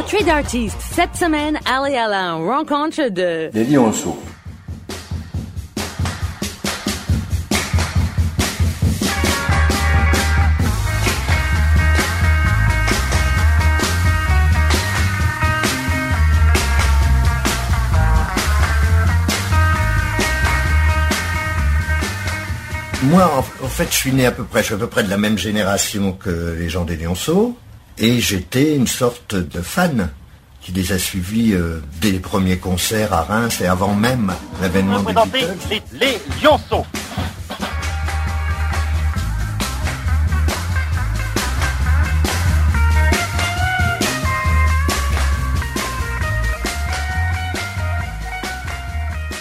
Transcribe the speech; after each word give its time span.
D'artistes. 0.00 0.80
Cette 0.80 1.14
semaine, 1.14 1.58
allez 1.66 1.96
à 1.96 2.08
la 2.08 2.32
rencontre 2.32 3.10
de... 3.10 3.50
Les 3.52 3.64
Lionceaux. 3.64 4.18
Moi, 23.02 23.30
en, 23.62 23.68
fait, 23.68 23.88
je 23.90 23.96
suis 23.96 24.12
né 24.12 24.24
à 24.24 24.32
peu 24.32 24.44
près, 24.44 24.60
je 24.60 24.66
suis 24.66 24.74
à 24.74 24.78
peu 24.78 24.86
près 24.86 25.02
de 25.02 25.10
la 25.10 25.18
même 25.18 25.36
génération 25.36 26.12
que 26.12 26.56
les 26.58 26.68
gens 26.68 26.84
des 26.84 26.96
Lionceaux. 26.96 27.56
Et 27.98 28.20
j'étais 28.20 28.76
une 28.76 28.86
sorte 28.86 29.34
de 29.34 29.60
fan 29.60 30.10
qui 30.60 30.72
les 30.72 30.92
a 30.92 30.98
suivis 30.98 31.52
euh, 31.52 31.80
dès 32.00 32.10
les 32.10 32.18
premiers 32.18 32.58
concerts 32.58 33.12
à 33.12 33.22
Reims 33.22 33.60
et 33.60 33.66
avant 33.66 33.94
même 33.94 34.32
l'avènement 34.60 35.02
des 35.02 35.14
Beatles. 35.14 35.82
les 35.92 36.18
Lionceaux. 36.42 36.86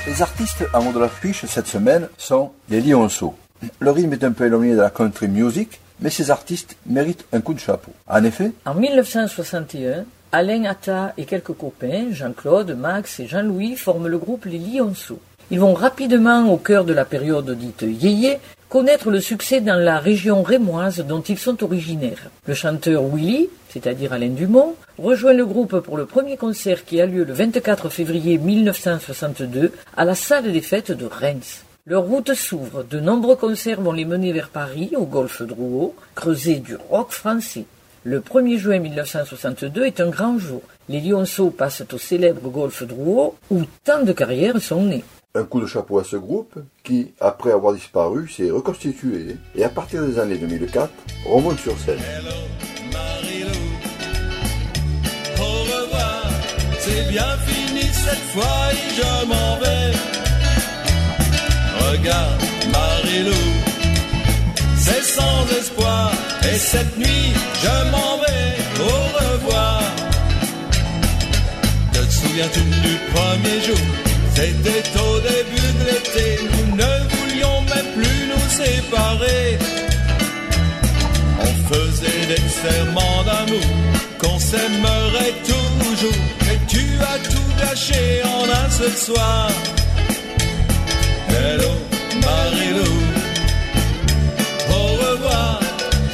Les 0.08 0.22
artistes 0.24 0.66
à 0.74 0.80
de 0.80 1.00
l'affiche 1.00 1.46
cette 1.46 1.68
semaine 1.68 2.10
sont 2.18 2.52
les 2.70 2.82
Lionceaux. 2.82 3.36
Le 3.80 3.92
rythme 3.92 4.14
est 4.14 4.24
un 4.24 4.32
peu 4.32 4.48
éloigné 4.48 4.74
de 4.74 4.82
la 4.82 4.90
country 4.90 5.28
music, 5.28 5.80
mais 6.02 6.10
ces 6.10 6.32
artistes 6.32 6.78
méritent 6.86 7.26
un 7.34 7.42
coup 7.42 7.54
de 7.54 7.60
chapeau. 7.60 7.92
En 8.08 8.24
effet, 8.24 8.52
en 8.66 8.76
1961, 8.76 10.06
Alain 10.32 10.66
Atta 10.66 11.14
et 11.18 11.26
quelques 11.26 11.54
copains, 11.54 12.12
Jean-Claude, 12.12 12.78
Max 12.78 13.20
et 13.20 13.28
Jean-Louis, 13.28 13.76
forment 13.76 14.08
le 14.08 14.18
groupe 14.18 14.46
Les 14.46 14.60
Lionceaux. 14.60 15.20
Ils 15.52 15.60
vont 15.60 15.74
rapidement, 15.74 16.48
au 16.52 16.58
cœur 16.58 16.86
de 16.86 16.94
la 16.94 17.06
période 17.06 17.50
dite 17.58 17.82
yéyé, 17.82 18.38
connaître 18.70 19.10
le 19.10 19.20
succès 19.20 19.62
dans 19.62 19.84
la 19.84 19.98
région 19.98 20.44
rémoise 20.44 21.00
dont 21.00 21.22
ils 21.22 21.40
sont 21.40 21.64
originaires. 21.64 22.30
Le 22.46 22.54
chanteur 22.54 23.04
Willy, 23.04 23.50
c'est-à-dire 23.70 24.14
Alain 24.14 24.30
Dumont, 24.30 24.76
rejoint 25.00 25.34
le 25.34 25.48
groupe 25.48 25.80
pour 25.80 25.98
le 25.98 26.06
premier 26.06 26.38
concert 26.38 26.86
qui 26.86 27.02
a 27.02 27.08
lieu 27.08 27.24
le 27.24 27.34
24 27.34 27.90
février 27.90 28.38
1962 28.38 29.72
à 29.98 30.06
la 30.06 30.14
salle 30.14 30.52
des 30.52 30.62
fêtes 30.62 30.92
de 30.92 31.08
Reims. 31.08 31.64
Leur 31.90 32.04
route 32.04 32.36
s'ouvre, 32.36 32.84
de 32.84 33.00
nombreux 33.00 33.36
concerts 33.36 33.82
vont 33.82 33.94
les 33.94 34.06
mener 34.06 34.32
vers 34.32 34.50
Paris, 34.50 34.92
au 34.96 35.06
golfe 35.06 35.42
Drouot, 35.42 35.96
creuser 36.14 36.58
du 36.58 36.76
rock 36.76 37.10
français. 37.10 37.66
Le 38.04 38.20
1er 38.20 38.58
juin 38.60 38.78
1962 38.78 39.86
est 39.86 40.00
un 40.00 40.10
grand 40.10 40.38
jour. 40.38 40.62
Les 40.88 41.02
Lionceaux 41.02 41.50
passent 41.50 41.82
au 41.92 41.98
célèbre 41.98 42.48
golfe 42.52 42.84
Drouot, 42.84 43.34
où 43.50 43.64
tant 43.84 44.04
de 44.04 44.14
carrières 44.14 44.62
sont 44.62 44.84
nées. 44.84 45.04
Un 45.34 45.46
coup 45.46 45.60
de 45.62 45.66
chapeau 45.66 45.98
à 45.98 46.04
ce 46.04 46.18
groupe 46.18 46.60
qui, 46.84 47.12
après 47.20 47.52
avoir 47.54 47.74
disparu, 47.74 48.30
s'est 48.30 48.52
reconstitué 48.52 49.38
et 49.56 49.64
à 49.64 49.70
partir 49.70 50.06
des 50.06 50.20
années 50.20 50.38
2004 50.38 50.92
remonte 51.26 51.58
sur 51.58 51.76
scène. 51.80 51.98
Au 55.40 55.44
revoir, 55.44 56.30
c'est 56.78 57.10
bien 57.10 57.36
fini 57.48 57.82
cette 57.82 58.30
fois 58.32 58.74
et 58.74 58.94
je 58.94 59.26
m'en 59.26 59.58
vais. 59.58 60.19
Regarde, 61.92 62.44
Marilou, 62.72 63.46
c'est 64.78 65.04
sans 65.04 65.42
espoir. 65.60 66.12
Et 66.44 66.58
cette 66.58 66.98
nuit, 66.98 67.34
je 67.64 67.92
m'en 67.92 68.18
vais, 68.24 68.52
au 68.80 69.00
revoir. 69.20 69.82
Te 71.92 72.00
souviens-tu 72.12 72.62
du 72.88 72.96
premier 73.14 73.60
jour? 73.68 73.86
C'était 74.36 74.86
au 75.08 75.20
début 75.20 75.72
de 75.80 75.84
l'été, 75.90 76.28
nous 76.52 76.76
ne 76.76 76.92
voulions 77.14 77.62
même 77.74 77.92
plus 77.98 78.22
nous 78.32 78.50
séparer. 78.62 79.58
On 81.42 81.74
faisait 81.74 82.26
des 82.34 82.50
serments 82.64 83.24
d'amour, 83.26 83.70
qu'on 84.20 84.40
s'aimerait 84.40 85.36
toujours. 85.44 86.22
Mais 86.46 86.60
tu 86.68 86.86
as 87.02 87.20
tout 87.30 87.50
gâché 87.60 88.22
en 88.24 88.44
un 88.64 88.70
seul 88.70 88.96
soir. 88.96 89.50
Hello, 91.42 91.72
Marilou. 92.26 92.96
Au 94.70 94.88
revoir, 95.04 95.60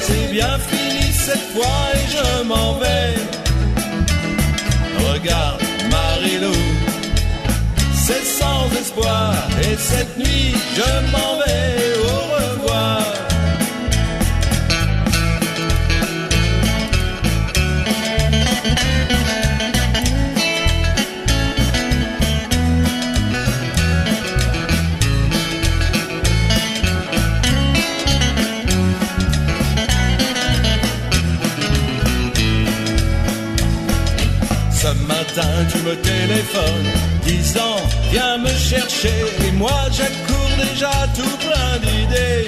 c'est 0.00 0.30
bien 0.30 0.56
fini 0.68 1.12
cette 1.12 1.46
fois 1.54 1.82
et 1.94 2.06
je 2.16 2.44
m'en 2.44 2.74
vais. 2.78 3.14
Regarde, 5.08 5.62
Marilou, 5.90 6.58
c'est 8.04 8.24
sans 8.24 8.70
espoir 8.80 9.34
et 9.62 9.76
cette 9.76 10.16
nuit 10.16 10.54
je 10.76 10.90
m'en 11.12 11.32
vais. 11.40 11.98
Au 12.12 12.18
revoir. 12.36 13.02
Me 35.86 35.94
téléphones, 35.94 36.90
disant 37.22 37.76
viens 38.10 38.38
me 38.38 38.48
chercher. 38.48 39.18
Et 39.46 39.52
moi 39.52 39.78
j'accours 39.92 40.50
déjà 40.64 40.90
tout 41.14 41.36
plein 41.46 41.72
d'idées. 41.84 42.46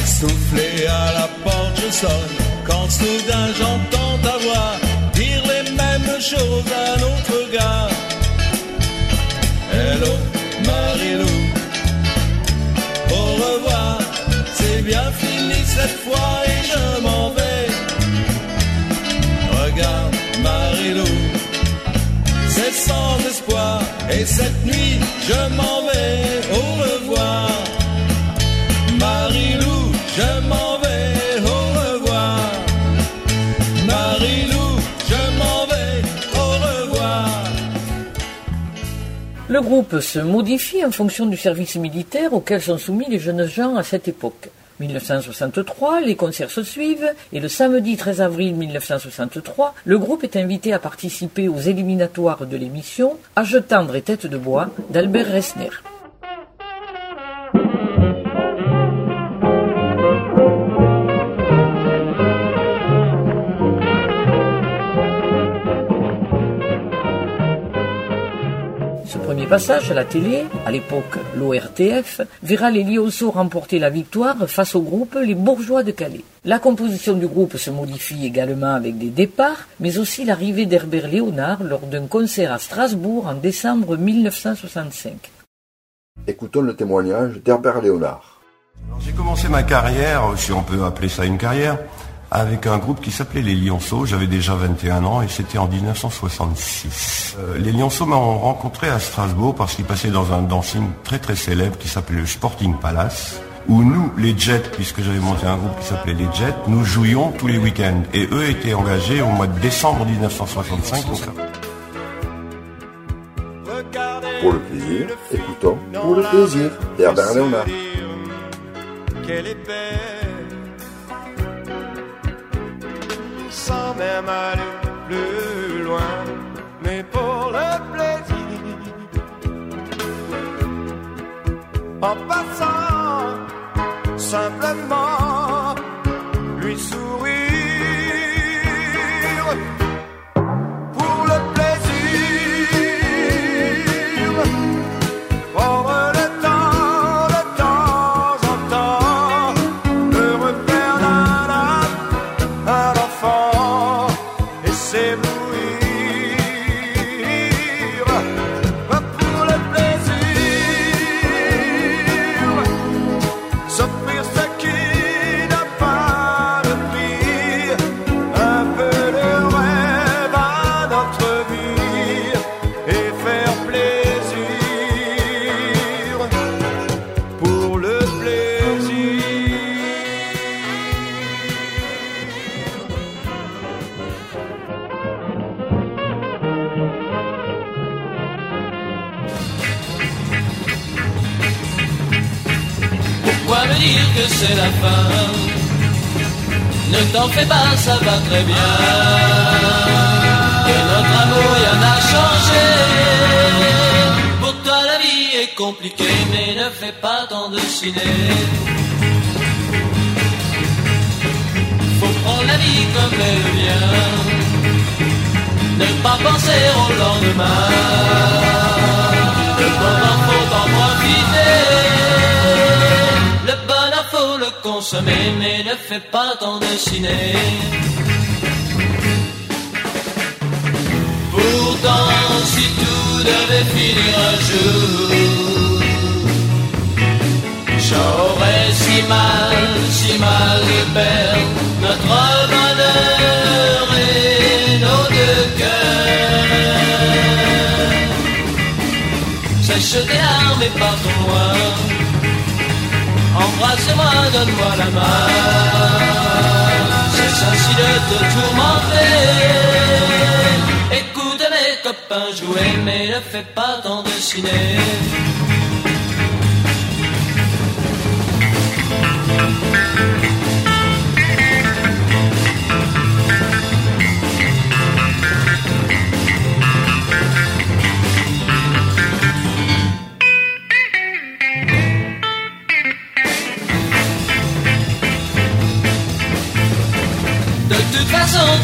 Essoufflé 0.00 0.86
à 0.86 1.12
la 1.18 1.28
porte, 1.44 1.76
je 1.82 1.90
sonne. 1.90 2.34
Quand 2.64 2.88
soudain 2.88 3.46
j'entends 3.58 4.16
ta 4.22 4.36
voix 4.44 4.72
dire 5.14 5.42
les 5.52 5.70
mêmes 5.72 6.20
choses 6.20 6.70
à 6.78 6.82
un 6.92 7.02
autre 7.12 7.38
gars. 7.52 7.88
Hello, 9.72 10.14
Marilou. 10.66 11.38
Au 13.10 13.26
revoir, 13.44 13.98
c'est 14.54 14.82
bien 14.82 15.08
fini 15.22 15.58
cette 15.64 15.98
fois 16.04 16.32
et 16.46 16.62
je 16.72 17.02
m'en 17.02 17.30
vais. 17.30 17.66
Regarde 19.62 20.14
Marilou. 20.42 21.19
Le 39.50 39.60
groupe 39.60 39.98
se 39.98 40.20
modifie 40.20 40.84
en 40.84 40.92
fonction 40.92 41.26
du 41.26 41.36
service 41.36 41.74
militaire 41.74 42.32
auquel 42.32 42.62
sont 42.62 42.78
soumis 42.78 43.06
les 43.10 43.18
jeunes 43.18 43.46
gens 43.46 43.74
à 43.74 43.82
cette 43.82 44.06
époque. 44.06 44.48
1963, 44.80 46.00
les 46.00 46.16
concerts 46.16 46.50
se 46.50 46.62
suivent 46.62 47.12
et 47.32 47.40
le 47.40 47.48
samedi 47.48 47.96
13 47.96 48.20
avril 48.20 48.54
1963, 48.54 49.74
le 49.84 49.98
groupe 49.98 50.24
est 50.24 50.36
invité 50.36 50.72
à 50.72 50.78
participer 50.78 51.48
aux 51.48 51.60
éliminatoires 51.60 52.46
de 52.46 52.56
l'émission 52.56 53.18
Âge 53.36 53.62
tendre 53.68 53.94
et 53.94 54.02
tête 54.02 54.26
de 54.26 54.38
bois 54.38 54.70
d'Albert 54.90 55.32
Resner. 55.32 55.70
Premier 69.40 69.48
passage 69.48 69.90
à 69.90 69.94
la 69.94 70.04
télé, 70.04 70.44
à 70.66 70.70
l'époque 70.70 71.16
l'ORTF, 71.34 72.20
verra 72.42 72.70
les 72.70 72.84
Lionceaux 72.84 73.30
remporter 73.30 73.78
la 73.78 73.88
victoire 73.88 74.36
face 74.46 74.74
au 74.74 74.82
groupe 74.82 75.16
Les 75.18 75.34
Bourgeois 75.34 75.82
de 75.82 75.92
Calais. 75.92 76.24
La 76.44 76.58
composition 76.58 77.14
du 77.14 77.26
groupe 77.26 77.56
se 77.56 77.70
modifie 77.70 78.26
également 78.26 78.74
avec 78.74 78.98
des 78.98 79.08
départs, 79.08 79.66
mais 79.78 79.96
aussi 79.96 80.26
l'arrivée 80.26 80.66
d'Herbert 80.66 81.08
Léonard 81.08 81.62
lors 81.62 81.86
d'un 81.86 82.06
concert 82.06 82.52
à 82.52 82.58
Strasbourg 82.58 83.28
en 83.28 83.32
décembre 83.34 83.96
1965. 83.96 85.14
Écoutons 86.26 86.60
le 86.60 86.76
témoignage 86.76 87.40
d'Herbert 87.42 87.80
Léonard. 87.80 88.42
J'ai 89.00 89.12
commencé 89.12 89.48
ma 89.48 89.62
carrière, 89.62 90.34
si 90.36 90.52
on 90.52 90.62
peut 90.62 90.84
appeler 90.84 91.08
ça 91.08 91.24
une 91.24 91.38
carrière, 91.38 91.78
avec 92.30 92.66
un 92.66 92.78
groupe 92.78 93.00
qui 93.00 93.10
s'appelait 93.10 93.42
les 93.42 93.54
Lionceaux. 93.54 94.06
J'avais 94.06 94.26
déjà 94.26 94.54
21 94.54 95.04
ans 95.04 95.22
et 95.22 95.28
c'était 95.28 95.58
en 95.58 95.66
1966. 95.66 97.36
Euh, 97.38 97.58
les 97.58 97.72
Lionceaux 97.72 98.06
m'ont 98.06 98.38
rencontré 98.38 98.88
à 98.88 98.98
Strasbourg 98.98 99.54
parce 99.54 99.74
qu'ils 99.74 99.84
passaient 99.84 100.10
dans 100.10 100.32
un 100.32 100.42
dancing 100.42 100.84
très 101.02 101.18
très 101.18 101.36
célèbre 101.36 101.76
qui 101.78 101.88
s'appelait 101.88 102.20
le 102.20 102.26
Sporting 102.26 102.74
Palace 102.74 103.40
où 103.68 103.82
nous, 103.84 104.10
les 104.16 104.36
Jets, 104.36 104.70
puisque 104.72 105.02
j'avais 105.02 105.18
monté 105.18 105.46
un 105.46 105.56
groupe 105.56 105.78
qui 105.80 105.86
s'appelait 105.86 106.14
les 106.14 106.26
Jets, 106.32 106.54
nous 106.66 106.84
jouions 106.84 107.30
tous 107.32 107.46
les 107.46 107.58
week-ends. 107.58 108.02
Et 108.14 108.26
eux 108.32 108.48
étaient 108.48 108.74
engagés 108.74 109.22
au 109.22 109.28
mois 109.28 109.46
de 109.46 109.58
décembre 109.60 110.04
1965. 110.06 111.04
Pour 114.40 114.52
le 114.52 114.58
plaisir, 114.60 115.06
écoutons 115.32 115.78
Pour 115.92 116.14
le 116.14 116.22
plaisir 116.22 116.70
d'Herbert 116.96 117.34
Léonard. 117.34 117.66
Quelle 119.26 119.46
Sans 123.66 123.94
même 123.94 124.28
aller 124.28 124.72
plus 125.06 125.82
loin, 125.84 126.12
mais 126.82 127.02
pour 127.14 127.52
le 127.56 127.70
plaisir. 127.92 128.78
En 132.08 132.16
passant 132.30 133.36
simplement 134.16 135.74
lui 136.62 136.76
sourire 136.78 137.29
Faut 207.82 207.86
prendre 212.22 212.46
la 212.46 212.56
vie 212.58 212.84
comme 212.94 213.20
elle 213.28 213.44
vient. 213.56 214.00
Ne 215.78 215.86
pas 216.02 216.18
penser 216.22 216.62
au 216.76 216.88
lendemain. 217.02 217.68
Le 219.60 219.68
bonheur 219.80 220.18
faut 220.26 220.48
en 220.60 220.66
profiter. 220.76 221.56
Le 223.46 223.54
bonheur 223.66 224.04
faut 224.10 224.36
le 224.36 224.50
consommer, 224.62 225.24
mais 225.38 225.64
ne 225.64 225.74
fais 225.74 226.00
pas 226.00 226.32
tant 226.38 226.58
de 226.58 226.72
ciné. 226.76 227.34
Pourtant, 231.32 232.10
si 232.44 232.64
tout 232.80 233.18
devait 233.30 233.66
finir 233.74 234.12
un 234.28 234.36
jour, 234.48 235.59
j'aurais 237.90 238.70
si 238.72 239.02
mal, 239.14 239.56
si 239.98 240.12
mal 240.18 240.58
de 240.70 240.80
perdre 240.96 241.60
notre 241.82 242.16
bonheur 242.52 243.84
et 244.08 244.78
nos 244.84 245.04
deux 245.16 245.44
cœurs. 245.60 245.90
Sèche 249.66 249.98
tes 250.08 250.20
larmes 250.24 250.64
et 250.68 250.74
pardonne-moi. 250.78 251.46
Embrasse-moi, 253.44 254.14
donne-moi 254.34 254.72
la 254.82 254.88
main. 254.96 255.26
C'est 257.14 257.36
ainsi 257.48 257.72
de 257.80 257.90
te 258.08 258.18
tourmenter. 258.34 259.16
Écoute 261.00 261.44
mes 261.54 261.72
copains 261.84 262.30
jouer, 262.38 262.70
mais 262.84 263.02
ne 263.08 263.20
fais 263.32 263.46
pas 263.54 263.74
tant 263.82 264.02
de 264.02 264.14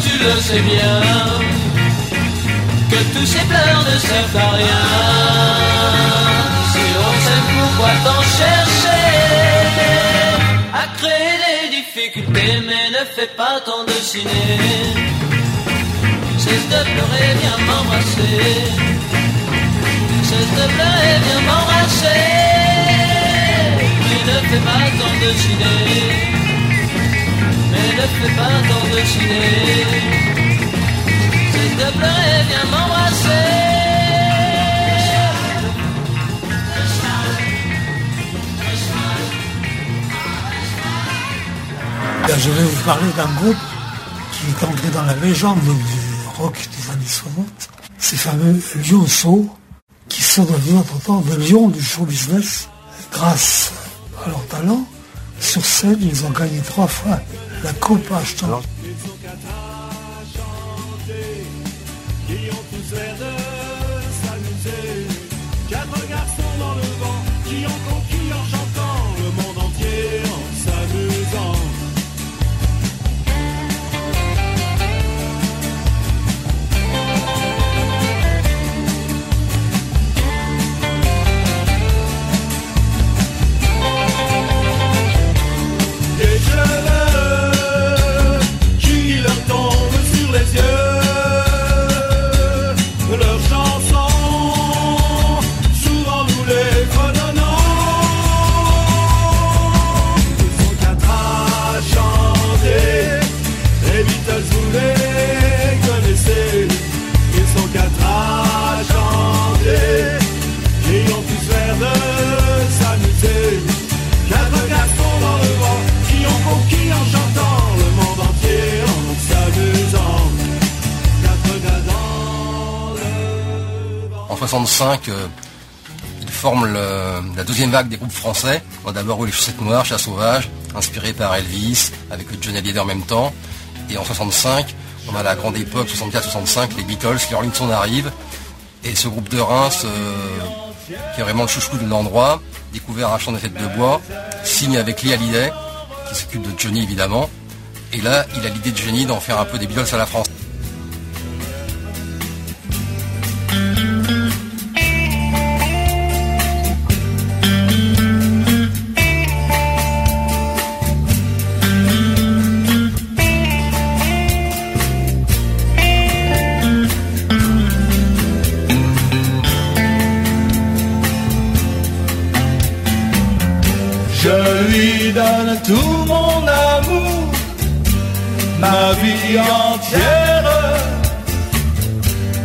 tu 0.01 0.17
le 0.23 0.41
sais 0.41 0.61
bien, 0.61 1.01
que 2.89 2.99
tous 3.13 3.25
ces 3.25 3.45
pleurs 3.45 3.83
ne 3.91 3.97
servent 3.99 4.37
à 4.37 4.49
rien. 4.51 4.83
Si 6.71 6.85
on 7.07 7.13
sait 7.25 7.43
pourquoi 7.53 7.91
t'en 8.05 8.21
chercher, 8.39 9.05
à 10.73 10.85
créer 10.97 11.35
des 11.45 11.77
difficultés, 11.77 12.61
mais 12.65 12.89
ne 12.97 13.03
fais 13.15 13.31
pas 13.35 13.59
tant 13.65 13.83
de 13.83 13.97
ciné. 14.11 14.47
Cesse 16.37 16.67
de 16.69 16.81
pleurer, 16.93 17.29
viens 17.41 17.59
m'embrasser. 17.65 18.37
Cesse 20.23 20.51
de 20.59 20.65
pleurer, 20.75 21.13
viens 21.25 21.41
m'embrasser. 21.49 22.25
Mais 24.03 24.21
ne 24.31 24.37
fais 24.49 24.63
pas 24.69 24.85
tant 24.99 25.15
de. 25.21 26.36
Ne 27.97 28.03
pas 28.35 28.57
de 28.61 28.77
de 31.77 31.89
viens 32.47 32.65
m'embrasser. 32.71 33.57
Je 42.37 42.49
vais 42.51 42.63
vous 42.63 42.83
parler 42.85 43.07
d'un 43.15 43.25
groupe 43.41 43.57
qui 44.31 44.45
est 44.51 44.63
entré 44.63 44.89
dans 44.89 45.01
la 45.03 45.15
légende 45.15 45.59
du 45.61 45.71
rock 46.37 46.53
des 46.53 46.91
années 46.91 47.03
60. 47.03 47.47
Ces 47.97 48.15
fameux 48.15 48.61
Lionceaux, 48.75 49.49
qui 50.07 50.21
sont 50.21 50.43
devenus 50.43 50.81
entre-temps 50.81 51.21
des 51.21 51.49
lions 51.49 51.69
du 51.69 51.81
show 51.81 52.03
business. 52.03 52.69
Grâce 53.11 53.71
à 54.23 54.29
leur 54.29 54.45
talent, 54.47 54.85
sur 55.61 55.65
scène, 55.65 55.99
ils 56.01 56.25
ont 56.25 56.29
gagné 56.29 56.59
trois 56.59 56.87
fois 56.87 57.19
la 57.63 57.73
Coupe 57.73 58.11
Ashton. 58.11 58.61
65, 124.47 125.09
ils 126.21 126.29
forment 126.29 126.71
la 127.35 127.43
deuxième 127.43 127.71
vague 127.71 127.89
des 127.89 127.97
groupes 127.97 128.11
français. 128.11 128.63
D'abord 128.93 129.25
les 129.25 129.31
Chaussettes 129.31 129.59
Noires, 129.61 129.85
Chat 129.85 129.97
Sauvage, 129.97 130.49
inspiré 130.75 131.11
par 131.13 131.35
Elvis, 131.35 131.91
avec 132.09 132.27
Johnny 132.41 132.57
Hallyday 132.57 132.79
en 132.79 132.85
même 132.85 133.03
temps. 133.03 133.33
Et 133.89 133.97
en 133.97 134.05
65, 134.05 134.73
on 135.09 135.15
a 135.15 135.23
la 135.23 135.35
grande 135.35 135.57
époque, 135.57 135.87
64-65, 135.89 136.77
les 136.77 136.83
Beatles, 136.83 137.17
les 137.29 137.35
Rolling 137.35 137.53
Stones 137.53 137.71
arrivent. 137.71 138.11
Et 138.83 138.95
ce 138.95 139.09
groupe 139.09 139.29
de 139.29 139.39
Reims, 139.39 139.85
qui 140.87 141.21
est 141.21 141.23
vraiment 141.23 141.43
le 141.43 141.49
chouchou 141.49 141.77
de 141.77 141.85
l'endroit, 141.85 142.41
découvert 142.71 143.11
un 143.11 143.19
champ 143.19 143.33
de 143.33 143.37
fête 143.37 143.53
de 143.53 143.67
bois, 143.75 144.01
signe 144.43 144.77
avec 144.77 145.01
Lee 145.03 145.13
Hallyday, 145.13 145.51
qui 146.09 146.15
s'occupe 146.15 146.41
de 146.43 146.57
Johnny 146.57 146.83
évidemment. 146.83 147.29
Et 147.93 148.01
là, 148.01 148.25
il 148.37 148.45
a 148.45 148.49
l'idée 148.49 148.71
de 148.71 148.77
Johnny 148.77 149.05
d'en 149.05 149.19
faire 149.19 149.39
un 149.39 149.45
peu 149.45 149.57
des 149.57 149.67
Beatles 149.67 149.93
à 149.93 149.97
la 149.97 150.05
France. 150.05 150.27
Tout 175.67 176.05
mon 176.07 176.47
amour, 176.47 177.27
ma 178.59 178.93
vie 179.01 179.37
entière. 179.39 180.49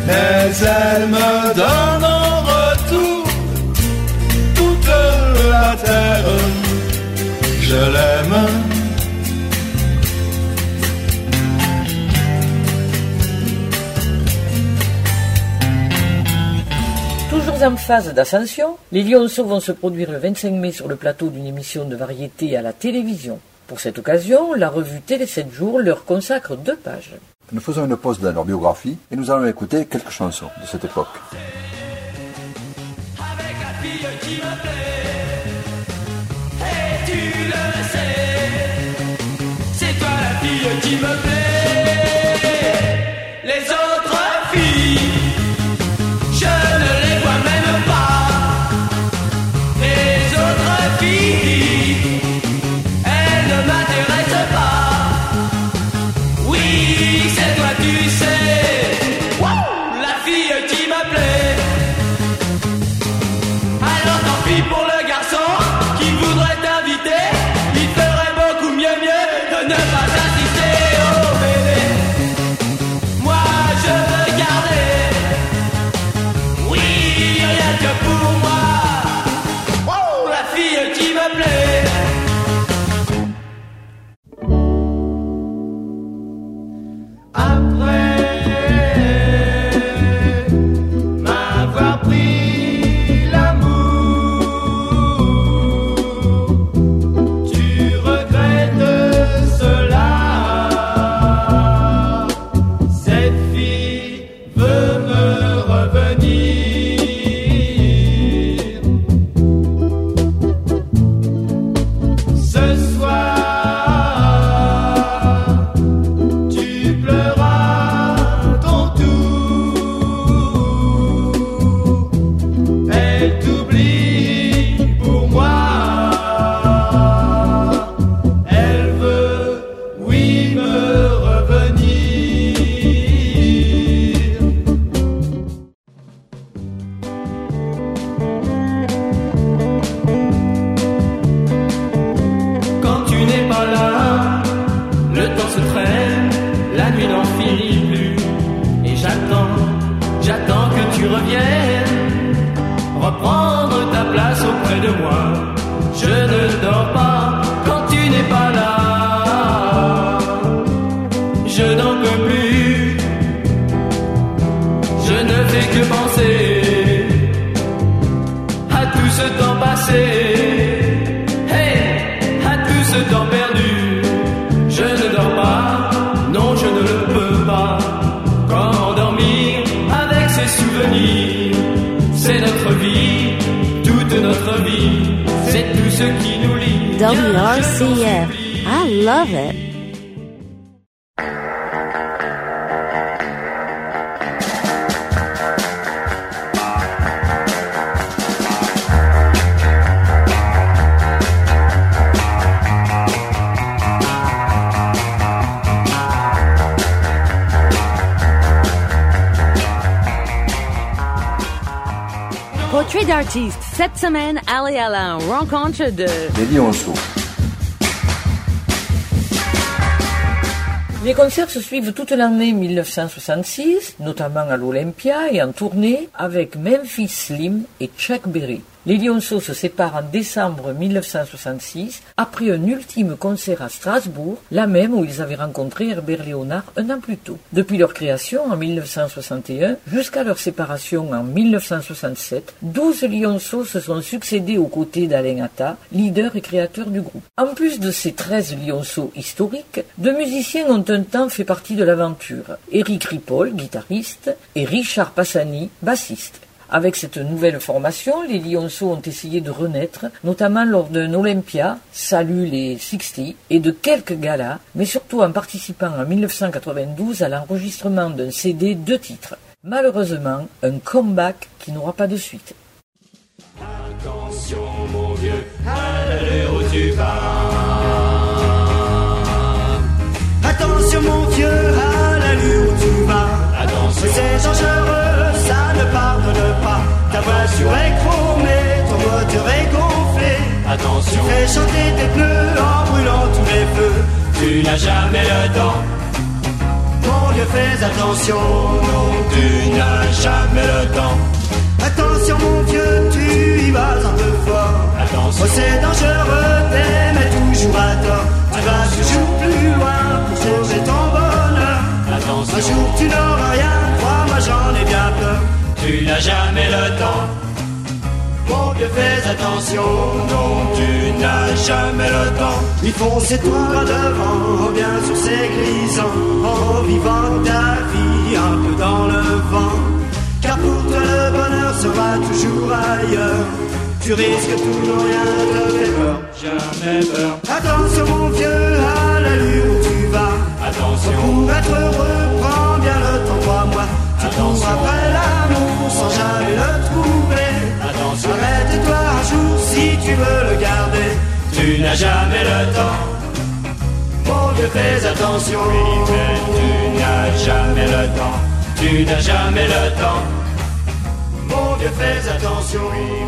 Mais 0.05 0.51
elle 0.77 1.07
me 1.07 1.53
donne 1.61 2.03
en 2.03 2.41
retour 2.51 3.25
toute 4.55 4.91
la 5.51 5.75
terre. 5.85 6.33
Je 7.61 7.75
l'aime. 7.93 8.62
En 17.61 17.77
phase 17.77 18.13
d'ascension, 18.13 18.77
les 18.91 19.03
Lyonceaux 19.03 19.45
vont 19.45 19.59
se 19.59 19.71
produire 19.71 20.11
le 20.11 20.17
25 20.17 20.51
mai 20.51 20.71
sur 20.71 20.87
le 20.87 20.95
plateau 20.95 21.29
d'une 21.29 21.45
émission 21.45 21.85
de 21.85 21.95
variété 21.95 22.57
à 22.57 22.61
la 22.61 22.73
télévision. 22.73 23.39
Pour 23.67 23.79
cette 23.79 23.99
occasion, 23.99 24.53
la 24.53 24.69
revue 24.69 25.01
Télé 25.01 25.25
7 25.25 25.51
jours 25.51 25.79
leur 25.79 26.03
consacre 26.03 26.55
deux 26.57 26.75
pages. 26.75 27.15
Nous 27.51 27.61
faisons 27.61 27.85
une 27.85 27.95
pause 27.95 28.19
dans 28.19 28.31
leur 28.31 28.43
biographie 28.45 28.97
et 29.11 29.15
nous 29.15 29.29
allons 29.29 29.45
écouter 29.45 29.85
quelques 29.85 30.09
chansons 30.09 30.49
de 30.61 30.67
cette 30.67 30.83
époque. 30.83 31.07
Avec 33.19 33.55
la 33.61 33.73
fille 33.81 34.07
qui 34.21 34.35
me 34.35 34.61
plaît, 34.61 34.72
Portrait 213.03 213.23
d'artiste. 213.23 213.59
Cette 213.73 213.97
semaine, 213.97 214.39
allez 214.47 214.77
à 214.77 214.87
la 214.87 215.15
rencontre 215.15 215.89
de 215.91 216.05
Les 216.37 216.55
Lyonceaux. 216.55 216.93
Les 221.03 221.13
concerts 221.13 221.49
se 221.49 221.59
suivent 221.59 221.93
toute 221.93 222.11
l'année 222.11 222.53
1966, 222.53 223.95
notamment 223.99 224.47
à 224.49 224.55
l'Olympia 224.55 225.31
et 225.31 225.41
en 225.41 225.51
tournée 225.51 226.07
avec 226.13 226.55
Memphis 226.55 227.09
Slim 227.09 227.63
et 227.81 227.89
Chuck 227.97 228.27
Berry. 228.27 228.61
Les 228.85 228.97
Lionceaux 228.97 229.39
se 229.39 229.53
séparent 229.53 229.95
en 229.95 230.01
décembre 230.01 230.73
1966 230.73 232.01
après 232.17 232.51
un 232.51 232.61
ultime 232.67 233.15
concert 233.15 233.61
à 233.61 233.69
Strasbourg, 233.69 234.39
la 234.51 234.67
même 234.67 234.93
où 234.93 235.05
ils 235.05 235.21
avaient 235.21 235.35
rencontré 235.35 235.87
Herbert 235.87 236.25
Léonard 236.25 236.65
un 236.75 236.89
an 236.89 236.99
plus 236.99 237.15
tôt. 237.15 237.37
Depuis 237.53 237.77
leur 237.77 237.93
création 237.93 238.43
en 238.43 238.57
1961 238.57 239.77
jusqu'à 239.87 240.25
leur 240.25 240.37
séparation 240.37 241.13
en 241.13 241.23
1967, 241.23 242.55
12 242.61 243.03
Lionceaux 243.03 243.63
se 243.63 243.79
sont 243.79 244.01
succédés 244.01 244.57
aux 244.57 244.67
côtés 244.67 245.07
d'Alain 245.07 245.45
Atta, 245.45 245.77
leader 245.93 246.35
et 246.35 246.41
créateur 246.41 246.87
du 246.87 246.99
groupe. 246.99 247.23
En 247.37 247.53
plus 247.55 247.79
de 247.79 247.89
ces 247.89 248.11
13 248.11 248.57
Lionceaux 248.67 249.13
historiques, 249.15 249.79
deux 249.97 250.17
musiciens 250.17 250.67
ont 250.67 250.83
un 250.89 251.03
temps 251.03 251.29
fait 251.29 251.45
partie 251.45 251.75
de 251.75 251.85
l'aventure. 251.85 252.57
Eric 252.69 253.05
Ripoll, 253.05 253.53
guitariste, 253.53 254.35
et 254.55 254.65
Richard 254.65 255.11
Passani, 255.11 255.69
bassiste. 255.81 256.41
Avec 256.69 256.95
cette 256.95 257.17
nouvelle 257.17 257.59
formation, 257.59 258.23
les 258.23 258.39
Lionceaux 258.39 258.91
ont 258.91 259.01
essayé 259.01 259.41
de 259.41 259.51
renaître, 259.51 260.05
notamment 260.23 260.65
lors 260.65 260.87
d'un 260.87 261.13
Olympia, 261.13 261.77
Salut 261.91 262.45
les 262.45 262.77
60, 262.77 263.35
et 263.49 263.59
de 263.59 263.71
quelques 263.71 264.19
galas, 264.19 264.59
mais 264.75 264.85
surtout 264.85 265.21
en 265.21 265.31
participant 265.31 265.91
en 265.97 266.05
1992 266.05 267.21
à 267.21 267.29
l'enregistrement 267.29 268.09
d'un 268.09 268.31
CD 268.31 268.75
de 268.75 268.95
titres. 268.95 269.35
Malheureusement, 269.63 270.47
un 270.61 270.79
comeback 270.79 271.47
qui 271.59 271.71
n'aura 271.71 271.93
pas 271.93 272.07
de 272.07 272.17
suite. 272.17 272.53
Attention 273.59 274.57
mon 274.91 275.13
vieux, 275.13 275.31
où 276.53 276.71
tu 276.71 276.89
vas. 276.91 277.73
Attention 280.43 281.01
mon 281.01 281.25
vieux, 281.27 281.47
à 281.47 282.19
l'allure 282.19 282.73
où 282.73 282.81
tu 282.81 283.03
vas. 283.05 283.61
Attention. 283.61 284.09
C'est 284.13 284.43
dangereux, 284.43 285.02
Ta 287.13 287.21
voiture 287.21 287.71
est 287.85 287.93
chromée, 288.01 288.69
ton 288.89 288.97
moteur 288.97 289.45
est 289.57 289.67
gonflé. 289.71 290.33
Attention, 290.67 291.21
Fais 291.29 291.47
chanter 291.47 291.87
tes 291.97 292.07
pneus 292.15 292.53
en 292.57 292.89
brûlant 292.89 293.25
tous 293.35 293.47
les 293.53 293.65
feux. 293.75 293.97
tu 294.39 294.63
n'as 294.63 294.77
jamais 294.77 295.21
le 295.21 295.53
temps. 295.53 295.79
Mon 297.05 297.31
Dieu, 297.33 297.45
fais 297.53 297.83
attention. 297.85 298.41
Tu 299.31 299.69
n'as 299.77 300.11
jamais 300.25 300.65
le 300.73 300.81
temps. 300.97 301.17
Attention 301.85 302.35
mon 302.39 302.61
vieux, 302.63 303.09
tu 303.11 303.61
y 303.67 303.69
vas 303.69 303.93
un 304.09 304.13
peu 304.21 304.33
fort. 304.47 304.81
Attention. 305.03 305.45
Oh, 305.45 305.51
c'est 305.53 305.81
dangereux, 305.85 306.55
t'aimes 306.71 307.25
toujours 307.35 307.77
à 307.77 307.95
tort. 308.07 308.27
Tu 308.53 308.59
vas 308.67 308.85
toujours 308.97 309.29
plus 309.39 309.67
loin 309.77 310.01
pour 310.25 310.37
sauver 310.43 310.79
ton 310.89 311.03
bonheur. 311.13 311.79
Un 312.09 312.17
Attention, 312.17 312.57
jour 312.57 312.89
tu 312.97 313.05
n'auras 313.05 313.51
rien, 313.51 313.73
crois-moi 313.99 314.39
j'en 314.47 314.81
ai 314.81 314.85
bien 314.85 315.11
peur. 315.19 315.41
Tu 315.85 316.05
n'as 316.05 316.19
jamais 316.19 316.67
le 316.75 316.99
temps. 316.99 317.27
Mon 318.49 318.73
Dieu, 318.73 318.89
fais 318.95 319.29
attention. 319.29 319.83
Tu 320.77 321.21
n'as 321.21 321.55
jamais 321.55 322.09
le 322.17 322.25
temps. 322.37 322.61
Il 322.83 322.93
tout 322.93 323.49
droit 323.49 323.83
devant, 323.85 324.71
bien 324.73 324.95
sur 325.05 325.15
ses 325.15 325.43
grisants, 325.55 326.17
en 326.43 326.83
vivant 326.83 327.29
ta 327.43 327.65
vie 327.91 328.35
un 328.35 328.55
peu 328.63 328.75
dans 328.79 329.05
le 329.07 329.23
vent. 329.51 329.77
Car 330.41 330.57
pour 330.57 330.81
toi 330.89 330.99
le 330.99 331.31
bonheur 331.37 331.73
sera 331.83 332.09
toujours 332.27 332.71
ailleurs. 332.71 333.45
Tu 334.01 334.13
risques 334.13 334.55
tout 334.63 334.89
ou 334.91 334.99
rien 335.07 335.29
de 335.53 335.71
tes 335.77 335.91
peur. 335.91 336.21
Jamais 336.43 336.99
peur. 337.05 337.39
Attention 337.57 338.05
mon 338.17 338.29
vieux, 338.29 338.47
à 338.47 339.19
l'allure 339.21 339.65
où 339.71 339.83
tu 339.87 340.07
vas. 340.07 340.67
Attention, 340.67 341.11
Pour 341.21 341.51
être 341.51 341.71
heureux, 341.71 342.41
prends 342.41 342.77
bien 342.79 342.99
le 342.99 343.27
temps, 343.27 343.39
crois-moi. 343.41 344.02
Attention. 344.25 344.67
après 344.67 345.11
l'amour 345.15 345.91
sans 345.91 346.09
jamais 346.09 346.55
le 346.55 346.71
trouver. 346.89 347.53
attention. 347.89 348.29
Arrête-toi 348.31 348.99
un 349.17 349.23
jour 349.29 349.59
si 349.59 349.97
tu 350.03 350.13
veux 350.13 350.41
le 350.49 350.55
garder. 350.61 351.09
Tu 351.51 351.81
n'as 351.81 351.95
jamais 351.95 352.43
le 352.43 352.73
temps. 352.73 352.99
Mon 354.25 354.51
Dieu, 354.53 354.67
fais 354.73 355.05
attention. 355.07 355.59
Mais 356.09 356.35
tu 356.55 356.99
n'as 356.99 357.37
jamais 357.37 357.85
le 357.85 358.07
temps. 358.17 358.39
Tu 358.77 359.05
n'as 359.05 359.19
jamais 359.19 359.67
le 359.67 360.01
temps. 360.01 360.23
Mon 361.49 361.77
Dieu, 361.77 361.89
fais 361.97 362.29
attention. 362.29 362.81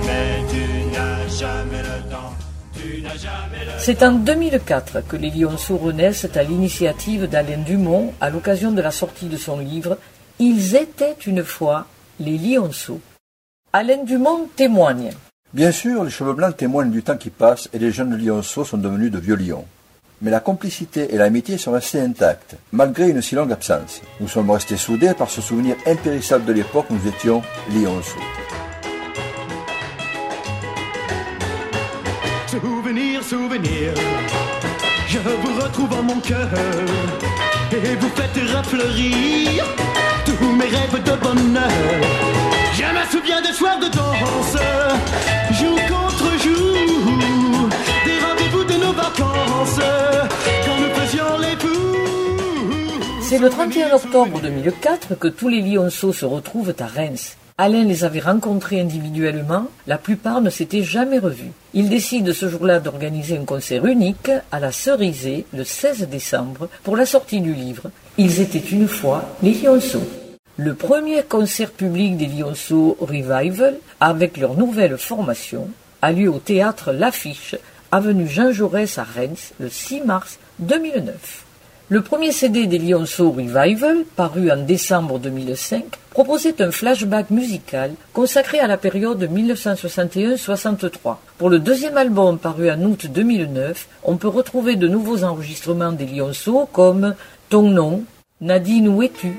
Mais 0.06 0.44
tu 0.50 0.98
n'as 0.98 1.28
jamais 1.28 1.84
le 1.90 2.10
temps. 2.10 2.34
Tu 2.74 3.02
n'as 3.02 3.10
jamais 3.10 3.66
le 3.66 3.72
C'est 3.78 4.04
en 4.04 4.14
2004 4.14 5.08
que 5.08 5.18
les 5.18 5.30
Lionceaux 5.30 5.78
renaissent 5.78 6.28
à 6.36 6.44
l'initiative 6.44 7.28
d'Alain 7.28 7.64
Dumont 7.66 8.14
à 8.22 8.30
l'occasion 8.30 8.72
de 8.72 8.82
la 8.82 8.92
sortie 8.92 9.28
de 9.28 9.38
son 9.38 9.60
livre 9.60 9.98
Ils 10.40 10.76
étaient 10.76 11.16
une 11.28 11.46
fois 11.46 11.88
les 12.20 12.38
Lionceaux. 12.38 13.00
Alain 13.72 14.04
Dumont 14.04 14.50
témoigne. 14.54 15.12
Bien 15.54 15.72
sûr, 15.72 16.04
les 16.04 16.10
cheveux 16.10 16.34
blancs 16.34 16.58
témoignent 16.58 16.92
du 16.92 17.04
temps 17.04 17.16
qui 17.16 17.30
passe 17.30 17.70
et 17.72 17.80
les 17.80 17.94
jeunes 17.94 18.18
lionceaux 18.18 18.66
sont 18.66 18.78
devenus 18.78 19.12
de 19.12 19.18
vieux 19.18 19.38
lions. 19.38 19.64
Mais 20.22 20.32
la 20.32 20.42
complicité 20.42 21.14
et 21.14 21.18
l'amitié 21.18 21.58
sont 21.58 21.72
restées 21.72 22.02
intactes, 22.02 22.58
malgré 22.74 23.10
une 23.10 23.22
si 23.22 23.36
longue 23.36 23.54
absence. 23.54 24.02
Nous 24.20 24.28
sommes 24.28 24.52
restés 24.52 24.76
soudés 24.76 25.14
par 25.14 25.30
ce 25.30 25.40
souvenir 25.40 25.78
impérissable 25.86 26.44
de 26.44 26.52
l'époque 26.52 26.88
où 26.90 26.96
nous 26.96 27.08
étions 27.08 27.42
lionceaux. 27.74 28.20
Souvenir, 32.48 33.24
souvenir, 33.24 33.94
je 35.08 35.20
vous 35.20 35.62
retrouve 35.62 35.94
en 35.94 36.04
mon 36.04 36.20
cœur 36.20 36.50
et 37.72 37.96
vous 37.96 38.10
faites 38.10 38.52
rafleurir 38.52 39.64
C'est 53.22 53.40
le 53.40 53.50
31 53.50 53.92
octobre 53.94 54.40
2004 54.42 55.16
que 55.20 55.28
tous 55.28 55.50
les 55.50 55.62
Lionceaux 55.62 56.14
se 56.14 56.26
retrouvent 56.26 56.74
à 56.80 56.86
Reims. 56.86 57.38
Alain 57.58 57.86
les 57.86 58.04
avait 58.04 58.20
rencontrés 58.20 58.82
individuellement, 58.82 59.68
la 59.88 59.98
plupart 59.98 60.42
ne 60.42 60.50
s'étaient 60.50 60.84
jamais 60.84 61.20
revus. 61.20 61.52
Il 61.74 61.90
décide 61.90 62.34
ce 62.34 62.50
jour-là 62.50 62.80
d'organiser 62.80 63.38
un 63.38 63.46
concert 63.46 63.86
unique 63.86 64.30
à 64.52 64.60
la 64.60 64.72
Cerisée 64.72 65.46
le 65.54 65.64
16 65.64 66.08
décembre 66.10 66.70
pour 66.84 66.98
la 66.98 67.06
sortie 67.06 67.42
du 67.42 67.54
livre 67.54 67.90
Ils 68.18 68.42
étaient 68.42 68.60
une 68.60 68.88
fois 68.88 69.24
les 69.42 69.54
Lionceaux. 69.54 70.25
Le 70.58 70.74
premier 70.74 71.22
concert 71.22 71.72
public 71.72 72.16
des 72.16 72.28
Lionceaux 72.28 72.96
Revival, 73.02 73.76
avec 74.00 74.38
leur 74.38 74.56
nouvelle 74.56 74.98
formation, 74.98 75.68
a 76.02 76.14
lieu 76.14 76.30
au 76.30 76.40
théâtre 76.40 76.94
L'Affiche, 76.94 77.58
avenue 77.92 78.26
Jean 78.26 78.54
Jaurès 78.54 78.98
à 78.98 79.04
Reims, 79.04 79.52
le 79.60 79.68
6 79.68 80.02
mars 80.06 80.40
2009. 80.60 81.44
Le 81.90 82.02
premier 82.02 82.32
CD 82.32 82.68
des 82.68 82.78
Lionceaux 82.78 83.32
Revival, 83.32 84.06
paru 84.16 84.50
en 84.50 84.64
décembre 84.64 85.20
2005, 85.20 85.84
proposait 86.12 86.62
un 86.62 86.72
flashback 86.72 87.32
musical 87.32 87.92
consacré 88.14 88.60
à 88.60 88.68
la 88.68 88.78
période 88.78 89.30
1961-63. 89.30 91.18
Pour 91.38 91.50
le 91.50 91.60
deuxième 91.60 91.98
album 91.98 92.40
paru 92.40 92.72
en 92.72 92.82
août 92.82 93.08
2009, 93.08 93.90
on 94.06 94.16
peut 94.16 94.30
retrouver 94.30 94.78
de 94.78 94.88
nouveaux 94.88 95.26
enregistrements 95.26 95.92
des 95.92 96.06
Lionceaux 96.06 96.70
comme 96.72 97.14
Ton 97.50 97.64
nom, 97.64 98.06
Nadine 98.40 98.88
où 98.88 99.04
es-tu? 99.04 99.34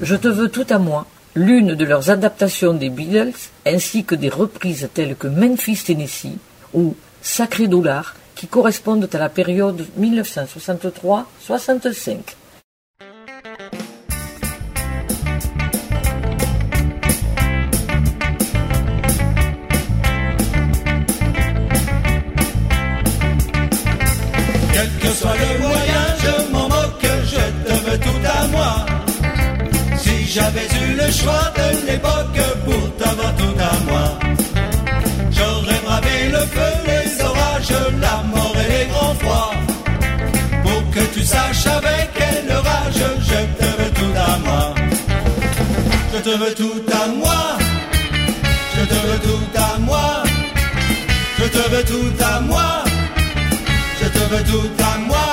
Je 0.00 0.14
te 0.14 0.28
veux 0.28 0.48
tout 0.48 0.66
à 0.70 0.78
moi, 0.78 1.06
l'une 1.34 1.74
de 1.74 1.84
leurs 1.84 2.10
adaptations 2.10 2.72
des 2.72 2.88
Beatles, 2.88 3.32
ainsi 3.66 4.04
que 4.04 4.14
des 4.14 4.28
reprises 4.28 4.88
telles 4.94 5.16
que 5.16 5.26
Memphis, 5.26 5.82
Tennessee 5.84 6.38
ou 6.72 6.94
Sacré 7.20 7.66
Dollar, 7.66 8.14
qui 8.36 8.46
correspondent 8.46 9.08
à 9.12 9.18
la 9.18 9.28
période 9.28 9.84
1963-65. 9.98 12.36
J'avais 30.30 30.68
eu 30.82 30.94
le 30.94 31.10
choix 31.10 31.46
de 31.56 31.86
l'époque 31.86 32.40
pour 32.64 32.96
t'avoir 32.96 33.34
tout 33.34 33.56
à 33.58 33.74
moi, 33.90 34.18
j'aurais 35.32 35.80
bravé 35.84 36.28
le 36.30 36.38
feu, 36.54 36.72
les 36.86 37.24
orages, 37.24 37.74
la 38.00 38.16
mort 38.32 38.56
et 38.62 38.68
les 38.72 38.86
grands 38.90 39.14
froids. 39.14 39.50
Pour 40.62 40.90
que 40.92 41.00
tu 41.14 41.22
saches 41.24 41.66
avec 41.66 42.12
quelle 42.14 42.52
rage, 42.52 43.02
je 43.30 43.40
te 43.58 43.68
veux 43.78 43.90
tout 44.00 44.14
à 44.30 44.38
moi. 44.38 44.74
Je 46.12 46.18
te 46.18 46.36
veux 46.36 46.54
tout 46.54 46.82
à 46.92 47.06
moi. 47.08 47.58
Je 48.76 48.84
te 48.84 48.94
veux 49.06 49.18
tout 49.28 49.58
à 49.58 49.78
moi. 49.78 50.22
Je 51.38 51.44
te 51.44 51.70
veux 51.70 51.84
tout 51.84 52.24
à 52.24 52.40
moi. 52.40 52.84
Je 54.00 54.06
te 54.06 54.22
veux 54.32 54.44
tout 54.44 54.70
à 54.92 54.98
moi. 54.98 55.28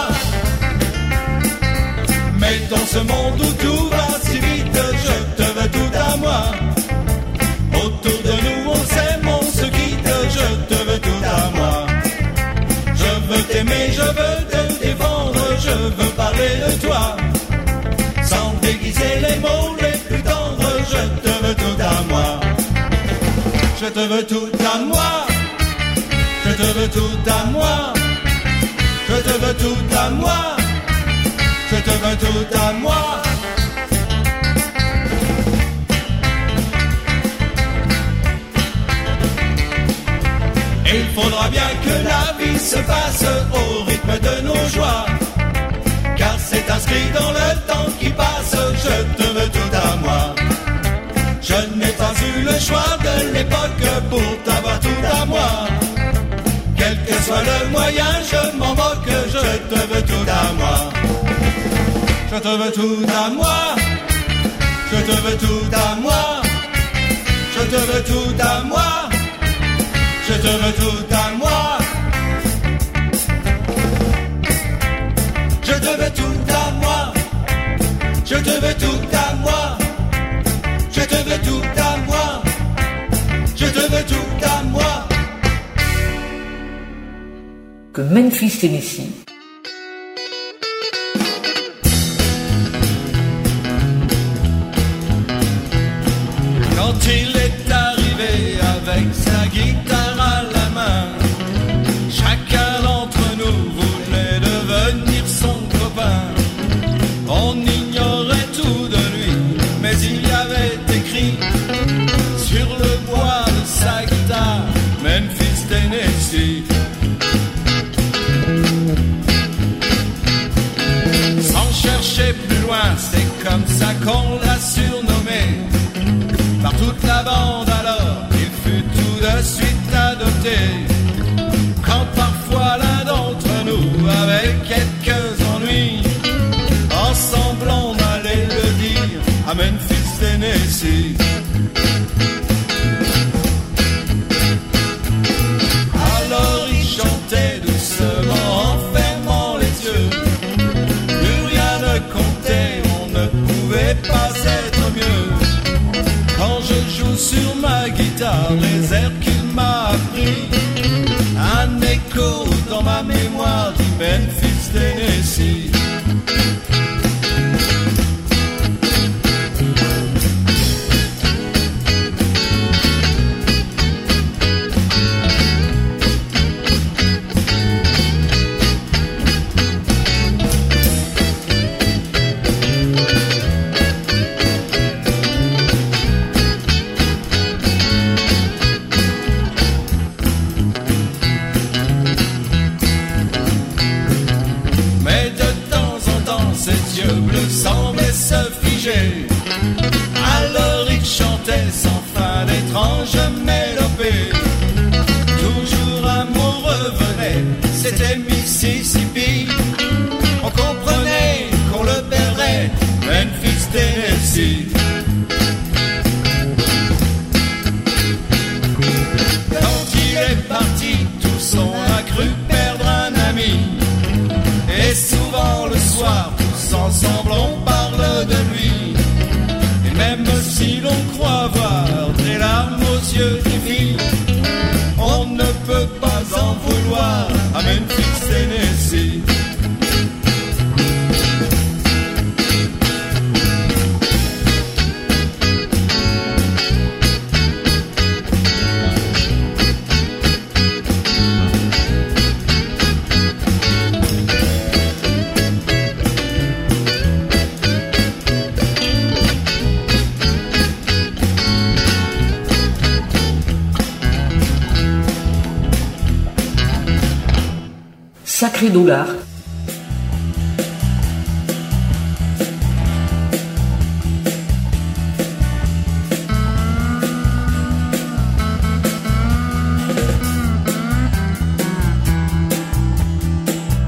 Mais 2.39 2.59
dans 2.69 2.85
ce 2.85 2.99
monde 2.99 3.39
où 3.41 3.51
tout 3.63 3.89
va 3.89 4.07
si 4.23 4.39
vite, 4.39 4.56
je 5.05 5.15
te 5.37 5.47
veux 5.57 5.69
tout 5.69 5.91
à 6.07 6.17
moi. 6.17 6.41
Autour 7.73 8.19
de 8.27 8.35
nous, 8.45 8.71
on 8.71 8.81
s'aime, 8.93 9.27
on 9.27 9.41
se 9.43 9.65
quitte, 9.65 10.11
je 10.37 10.75
te 10.75 10.83
veux 10.87 10.99
tout 10.99 11.23
à 11.23 11.57
moi. 11.57 11.87
Je 12.95 13.33
veux 13.33 13.43
t'aimer, 13.43 13.91
je 13.91 14.01
veux 14.01 14.37
te 14.51 14.83
défendre, 14.83 15.43
je 15.59 15.75
veux 15.97 16.11
parler 16.11 16.53
de 16.65 16.71
toi. 16.85 17.15
Sans 18.23 18.53
déguiser 18.61 19.13
les 19.25 19.39
mots 19.39 19.75
les 19.81 19.97
plus 20.07 20.23
tendres, 20.23 20.73
je 20.93 21.01
te 21.23 21.33
veux 21.43 21.55
tout 21.55 21.81
à 21.81 22.03
moi. 22.11 22.39
Je 23.79 23.85
te 23.87 23.99
veux 23.99 24.25
tout 24.25 24.51
à 24.73 24.79
moi. 24.79 25.27
Je 26.45 26.51
te 26.53 26.79
veux 26.79 26.89
tout 26.89 27.29
à 27.29 27.45
moi. 27.51 27.93
Je 29.09 29.15
te 29.15 29.29
veux 29.43 29.53
tout 29.53 29.95
à 29.97 30.09
moi. 30.09 30.55
Je 31.71 31.75
te 31.77 31.89
veux 31.89 32.17
tout 32.17 32.57
à 32.57 32.73
moi. 32.73 33.26
Il 40.93 41.05
faudra 41.13 41.49
bien 41.49 41.69
que 41.83 41.95
la 42.07 42.23
vie 42.39 42.59
se 42.59 42.77
passe 42.77 43.25
au 43.53 43.83
rythme 43.83 44.19
de 44.27 44.47
nos 44.47 44.69
joies. 44.69 45.05
Car 46.15 46.35
c'est 46.39 46.69
inscrit 46.71 47.09
dans 47.13 47.31
le 47.31 47.49
temps 47.67 47.91
qui 47.99 48.09
passe, 48.09 48.55
je 48.83 49.23
te 49.23 49.27
veux 49.35 49.49
tout 49.49 49.73
à 49.73 49.95
moi. 49.97 50.35
Je 51.41 51.55
n'ai 51.77 51.91
pas 51.91 52.13
eu 52.27 52.41
le 52.43 52.59
choix 52.59 52.97
de 53.07 53.33
l'époque 53.33 53.85
pour 54.09 54.43
t'avoir 54.45 54.79
tout 54.79 55.03
à 55.21 55.25
moi. 55.25 55.49
Quel 56.77 56.97
que 57.05 57.13
soit 57.23 57.43
le 57.51 57.69
moyen, 57.69 58.11
je 58.31 58.57
m'en 58.57 58.73
moque, 58.75 59.11
je 59.33 59.75
te 59.75 59.79
veux 59.91 60.03
tout 60.03 60.27
à 60.29 60.53
moi. 60.59 60.77
Je 62.31 62.37
te 62.37 62.47
veux 62.47 62.71
tout 62.71 63.05
à 63.25 63.29
moi. 63.29 63.75
Je 64.91 64.97
te 64.97 65.21
veux 65.21 65.37
tout 65.37 65.65
à 65.73 65.95
moi. 66.01 66.41
Je 67.55 67.61
te 67.63 67.75
veux 67.75 68.03
tout 68.03 68.41
à 68.41 68.63
moi. 68.63 68.86
Je 70.27 70.33
te 70.33 70.47
veux 70.47 70.73
tout 70.73 71.13
à 71.15 71.31
moi. 71.37 71.77
Je 75.63 75.71
te 75.71 75.91
veux 75.99 76.11
tout 76.19 76.53
à 76.53 76.71
moi. 76.81 77.13
Je 78.25 78.35
te 78.35 78.49
veux 78.49 78.73
tout 78.73 79.15
à 79.15 79.35
moi. 79.35 79.77
Je 80.91 81.01
te 81.01 81.15
veux 81.15 81.39
tout 81.47 81.63
à 81.77 81.97
moi. 82.07 82.43
Je 83.55 83.65
te 83.67 83.79
veux 83.79 84.03
tout 84.03 84.45
à 84.45 84.63
moi. 84.63 85.07
Que 87.93 88.01
Memphis, 88.01 88.57
Tennessee 88.59 89.26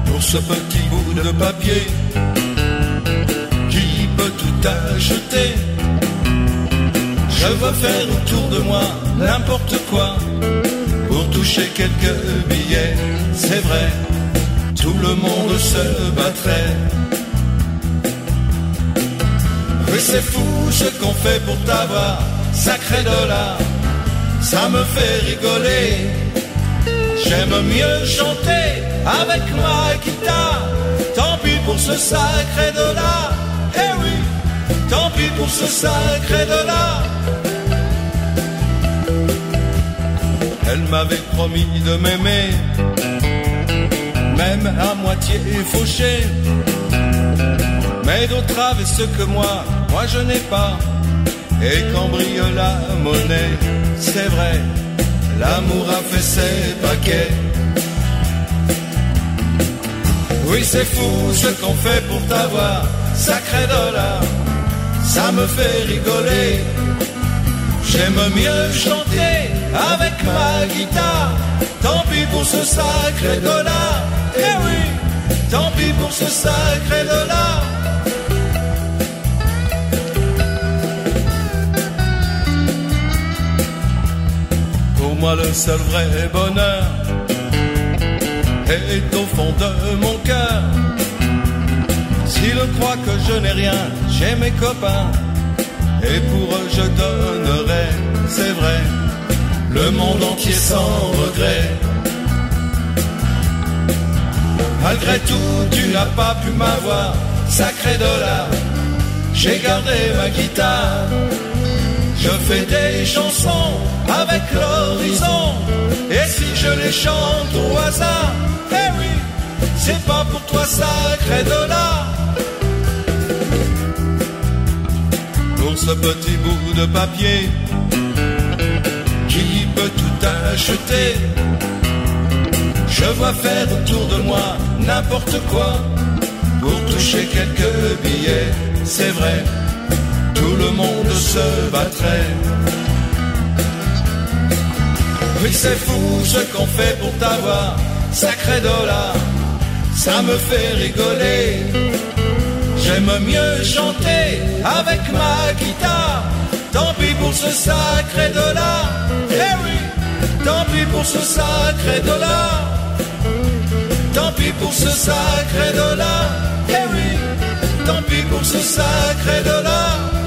Pour 0.06 0.22
ce 0.22 0.36
petit 0.36 0.82
bout 0.88 1.14
de 1.14 1.32
papier 1.32 1.82
qui 3.70 4.08
peut 4.16 4.30
tout 4.38 4.68
acheter. 4.68 5.54
Je 7.28 7.46
veux 7.46 7.72
faire 7.72 8.06
autour 8.16 8.48
de 8.50 8.58
moi 8.62 8.82
n'importe 9.18 9.76
quoi 9.90 10.16
pour 11.08 11.28
toucher 11.30 11.68
quelques 11.74 12.16
billets. 12.48 12.94
C'est 13.34 13.62
vrai, 13.66 13.88
le 15.02 15.14
monde 15.14 15.58
se 15.58 16.10
battrait. 16.10 16.76
Oui, 19.88 19.98
c'est 19.98 20.22
fou 20.22 20.70
ce 20.70 20.84
qu'on 20.98 21.14
fait 21.14 21.40
pour 21.44 21.56
t'avoir, 21.64 22.18
sacré 22.52 23.02
dollar. 23.02 23.58
Ça 24.40 24.68
me 24.68 24.82
fait 24.94 25.16
rigoler. 25.30 25.90
J'aime 27.24 27.54
mieux 27.74 28.04
chanter 28.06 28.68
avec 29.20 29.42
ma 29.56 29.94
guitare. 30.04 30.66
Tant 31.14 31.36
pis 31.42 31.58
pour 31.64 31.78
ce 31.78 31.94
sacré 31.96 32.72
dollar. 32.74 33.32
Eh 33.76 33.92
oui, 34.02 34.16
tant 34.88 35.10
pis 35.16 35.30
pour 35.36 35.48
ce 35.48 35.66
sacré 35.66 36.46
dollar. 36.46 37.02
Elle 40.72 40.82
m'avait 40.88 41.24
promis 41.34 41.66
de 41.84 41.96
m'aimer, 41.96 42.50
même 44.40 44.66
à 44.88 44.94
moitié 44.94 45.38
fauché. 45.72 46.14
Mais 48.06 48.26
d'autres 48.26 48.58
avaient 48.70 48.92
ce 48.98 49.04
que 49.16 49.24
moi, 49.36 49.54
moi 49.92 50.04
je 50.12 50.20
n'ai 50.28 50.42
pas. 50.54 50.72
Et 51.68 51.78
quand 51.92 52.08
brille 52.14 52.42
la 52.62 52.72
monnaie, 53.04 53.54
c'est 53.98 54.30
vrai, 54.34 54.56
l'amour 55.40 55.86
a 55.98 56.00
fait 56.10 56.26
ses 56.34 56.58
paquets. 56.84 57.32
Oui, 60.48 60.60
c'est 60.72 60.88
fou 60.94 61.10
ce 61.42 61.48
qu'on 61.60 61.76
fait 61.84 62.02
pour 62.08 62.22
t'avoir, 62.32 62.80
sacré 63.14 63.62
dollar. 63.76 64.20
Ça 65.14 65.26
me 65.32 65.46
fait 65.56 65.78
rigoler. 65.92 66.50
J'aime 67.90 68.20
mieux 68.40 68.64
chanter 68.86 69.36
avec 69.92 70.14
ma 70.30 70.66
guitare. 70.74 71.32
Tant 71.82 72.02
pis 72.10 72.26
pour 72.32 72.44
ce 72.44 72.62
sacré 72.76 73.36
dollar. 73.50 74.09
Eh 74.36 74.56
oui, 74.64 74.80
tant 75.50 75.70
pis 75.76 75.92
pour 76.00 76.12
ce 76.12 76.26
sacré 76.26 77.04
dollar. 77.04 77.62
Pour 84.96 85.14
moi, 85.16 85.34
le 85.34 85.52
seul 85.52 85.78
vrai 85.90 86.06
bonheur 86.32 86.84
est 88.68 89.14
au 89.14 89.26
fond 89.34 89.52
de 89.58 89.96
mon 89.96 90.16
cœur. 90.18 90.62
S'ils 92.26 92.64
croient 92.78 93.00
que 93.06 93.14
je 93.26 93.38
n'ai 93.40 93.52
rien, 93.52 93.80
j'ai 94.08 94.34
mes 94.36 94.52
copains. 94.52 95.10
Et 96.02 96.20
pour 96.30 96.54
eux, 96.56 96.68
je 96.70 96.82
donnerai, 96.82 97.86
c'est 98.28 98.52
vrai, 98.52 98.80
le 99.70 99.90
monde 99.90 100.22
entier 100.32 100.52
sans 100.52 100.90
regret. 101.22 101.89
Malgré 104.82 105.18
tout, 105.20 105.52
tu 105.70 105.88
n'as 105.88 106.06
pas 106.06 106.36
pu 106.42 106.50
m'avoir, 106.52 107.14
sacré 107.48 107.96
dollar. 107.98 108.48
J'ai 109.34 109.58
gardé 109.58 109.98
ma 110.16 110.28
guitare. 110.30 111.08
Je 112.18 112.30
fais 112.46 112.66
des 112.66 113.06
chansons 113.06 113.72
avec 114.08 114.42
l'horizon. 114.52 115.54
Et 116.10 116.26
si 116.28 116.46
je 116.54 116.70
les 116.82 116.92
chante 116.92 117.54
au 117.54 117.78
hasard, 117.78 118.32
eh 118.72 118.90
oui, 118.98 119.12
c'est 119.76 120.02
pas 120.04 120.24
pour 120.30 120.42
toi, 120.42 120.64
sacré 120.64 121.44
dollar. 121.44 122.06
Pour 125.56 125.76
ce 125.76 125.92
petit 125.92 126.36
bout 126.44 126.74
de 126.80 126.86
papier 126.86 127.50
qui 129.28 129.66
peut 129.74 129.90
tout 129.96 130.26
acheter. 130.52 131.16
Je 132.90 133.04
vois 133.04 133.32
faire 133.32 133.66
autour 133.72 134.06
de 134.08 134.22
moi 134.22 134.56
n'importe 134.80 135.36
quoi 135.50 135.72
pour 136.60 136.78
toucher 136.86 137.24
quelques 137.26 138.02
billets. 138.02 138.52
C'est 138.84 139.10
vrai, 139.10 139.44
tout 140.34 140.56
le 140.56 140.70
monde 140.72 141.12
se 141.12 141.70
battrait. 141.70 142.30
Oui, 145.42 145.52
c'est 145.52 145.78
fou 145.86 146.24
ce 146.24 146.40
qu'on 146.52 146.66
fait 146.66 146.98
pour 147.00 147.12
t'avoir, 147.18 147.76
sacré 148.12 148.60
dollar. 148.60 149.14
Ça 149.94 150.22
me 150.22 150.36
fait 150.36 150.70
rigoler. 150.74 151.62
J'aime 152.82 153.10
mieux 153.26 153.64
chanter 153.64 154.40
avec 154.64 155.00
ma 155.12 155.52
guitare. 155.62 156.24
Tant 156.72 156.94
pis 156.98 157.14
pour 157.20 157.32
ce 157.32 157.50
sacré 157.50 158.28
dollar. 158.34 158.84
Eh 159.30 159.54
oui, 159.64 159.78
tant 160.44 160.64
pis 160.72 160.84
pour 160.92 161.04
ce 161.04 161.18
sacré 161.18 162.00
dollar. 162.04 162.79
Tant 164.20 164.32
pis 164.32 164.52
pour 164.60 164.70
ce 164.74 164.90
sacré 164.90 165.72
dollar. 165.74 166.28
Eh 166.68 166.86
oui, 166.92 167.08
tant 167.86 168.02
pis 168.02 168.22
pour 168.30 168.44
ce 168.44 168.58
sacré 168.58 169.42
dollar. 169.44 170.19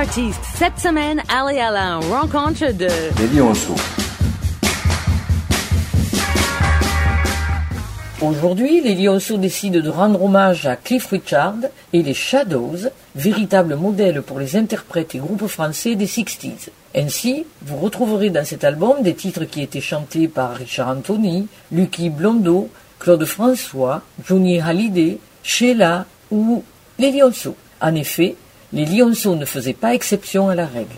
D'artiste. 0.00 0.40
Cette 0.54 0.78
semaine, 0.78 1.22
allez 1.28 1.58
à 1.58 1.70
la 1.70 1.96
rencontre 1.98 2.72
de 2.72 2.88
Les 3.18 3.38
lionceaux. 3.38 3.74
Aujourd'hui, 8.22 8.80
les 8.80 8.94
Lionceaux 8.94 9.36
décident 9.36 9.80
de 9.80 9.90
rendre 9.90 10.24
hommage 10.24 10.66
à 10.66 10.76
Cliff 10.76 11.08
Richard 11.08 11.56
et 11.92 12.02
les 12.02 12.14
Shadows, 12.14 12.88
véritables 13.14 13.76
modèles 13.76 14.22
pour 14.22 14.38
les 14.38 14.56
interprètes 14.56 15.14
et 15.14 15.18
groupes 15.18 15.46
français 15.48 15.96
des 15.96 16.06
60s. 16.06 16.70
Ainsi, 16.96 17.44
vous 17.60 17.76
retrouverez 17.76 18.30
dans 18.30 18.46
cet 18.46 18.64
album 18.64 19.02
des 19.02 19.14
titres 19.14 19.44
qui 19.44 19.60
étaient 19.60 19.82
chantés 19.82 20.28
par 20.28 20.54
Richard 20.54 20.88
Anthony, 20.88 21.46
Lucky 21.72 22.08
Blondeau, 22.08 22.70
Claude 23.00 23.26
François, 23.26 24.00
Johnny 24.26 24.60
Hallyday, 24.60 25.18
Sheila 25.42 26.06
ou 26.30 26.64
les 26.98 27.12
Lionceaux. 27.12 27.56
En 27.82 27.94
effet, 27.94 28.36
les 28.72 28.84
Lionceaux 28.84 29.34
ne 29.34 29.44
faisaient 29.44 29.72
pas 29.72 29.94
exception 29.94 30.48
à 30.48 30.54
la 30.54 30.66
règle. 30.66 30.94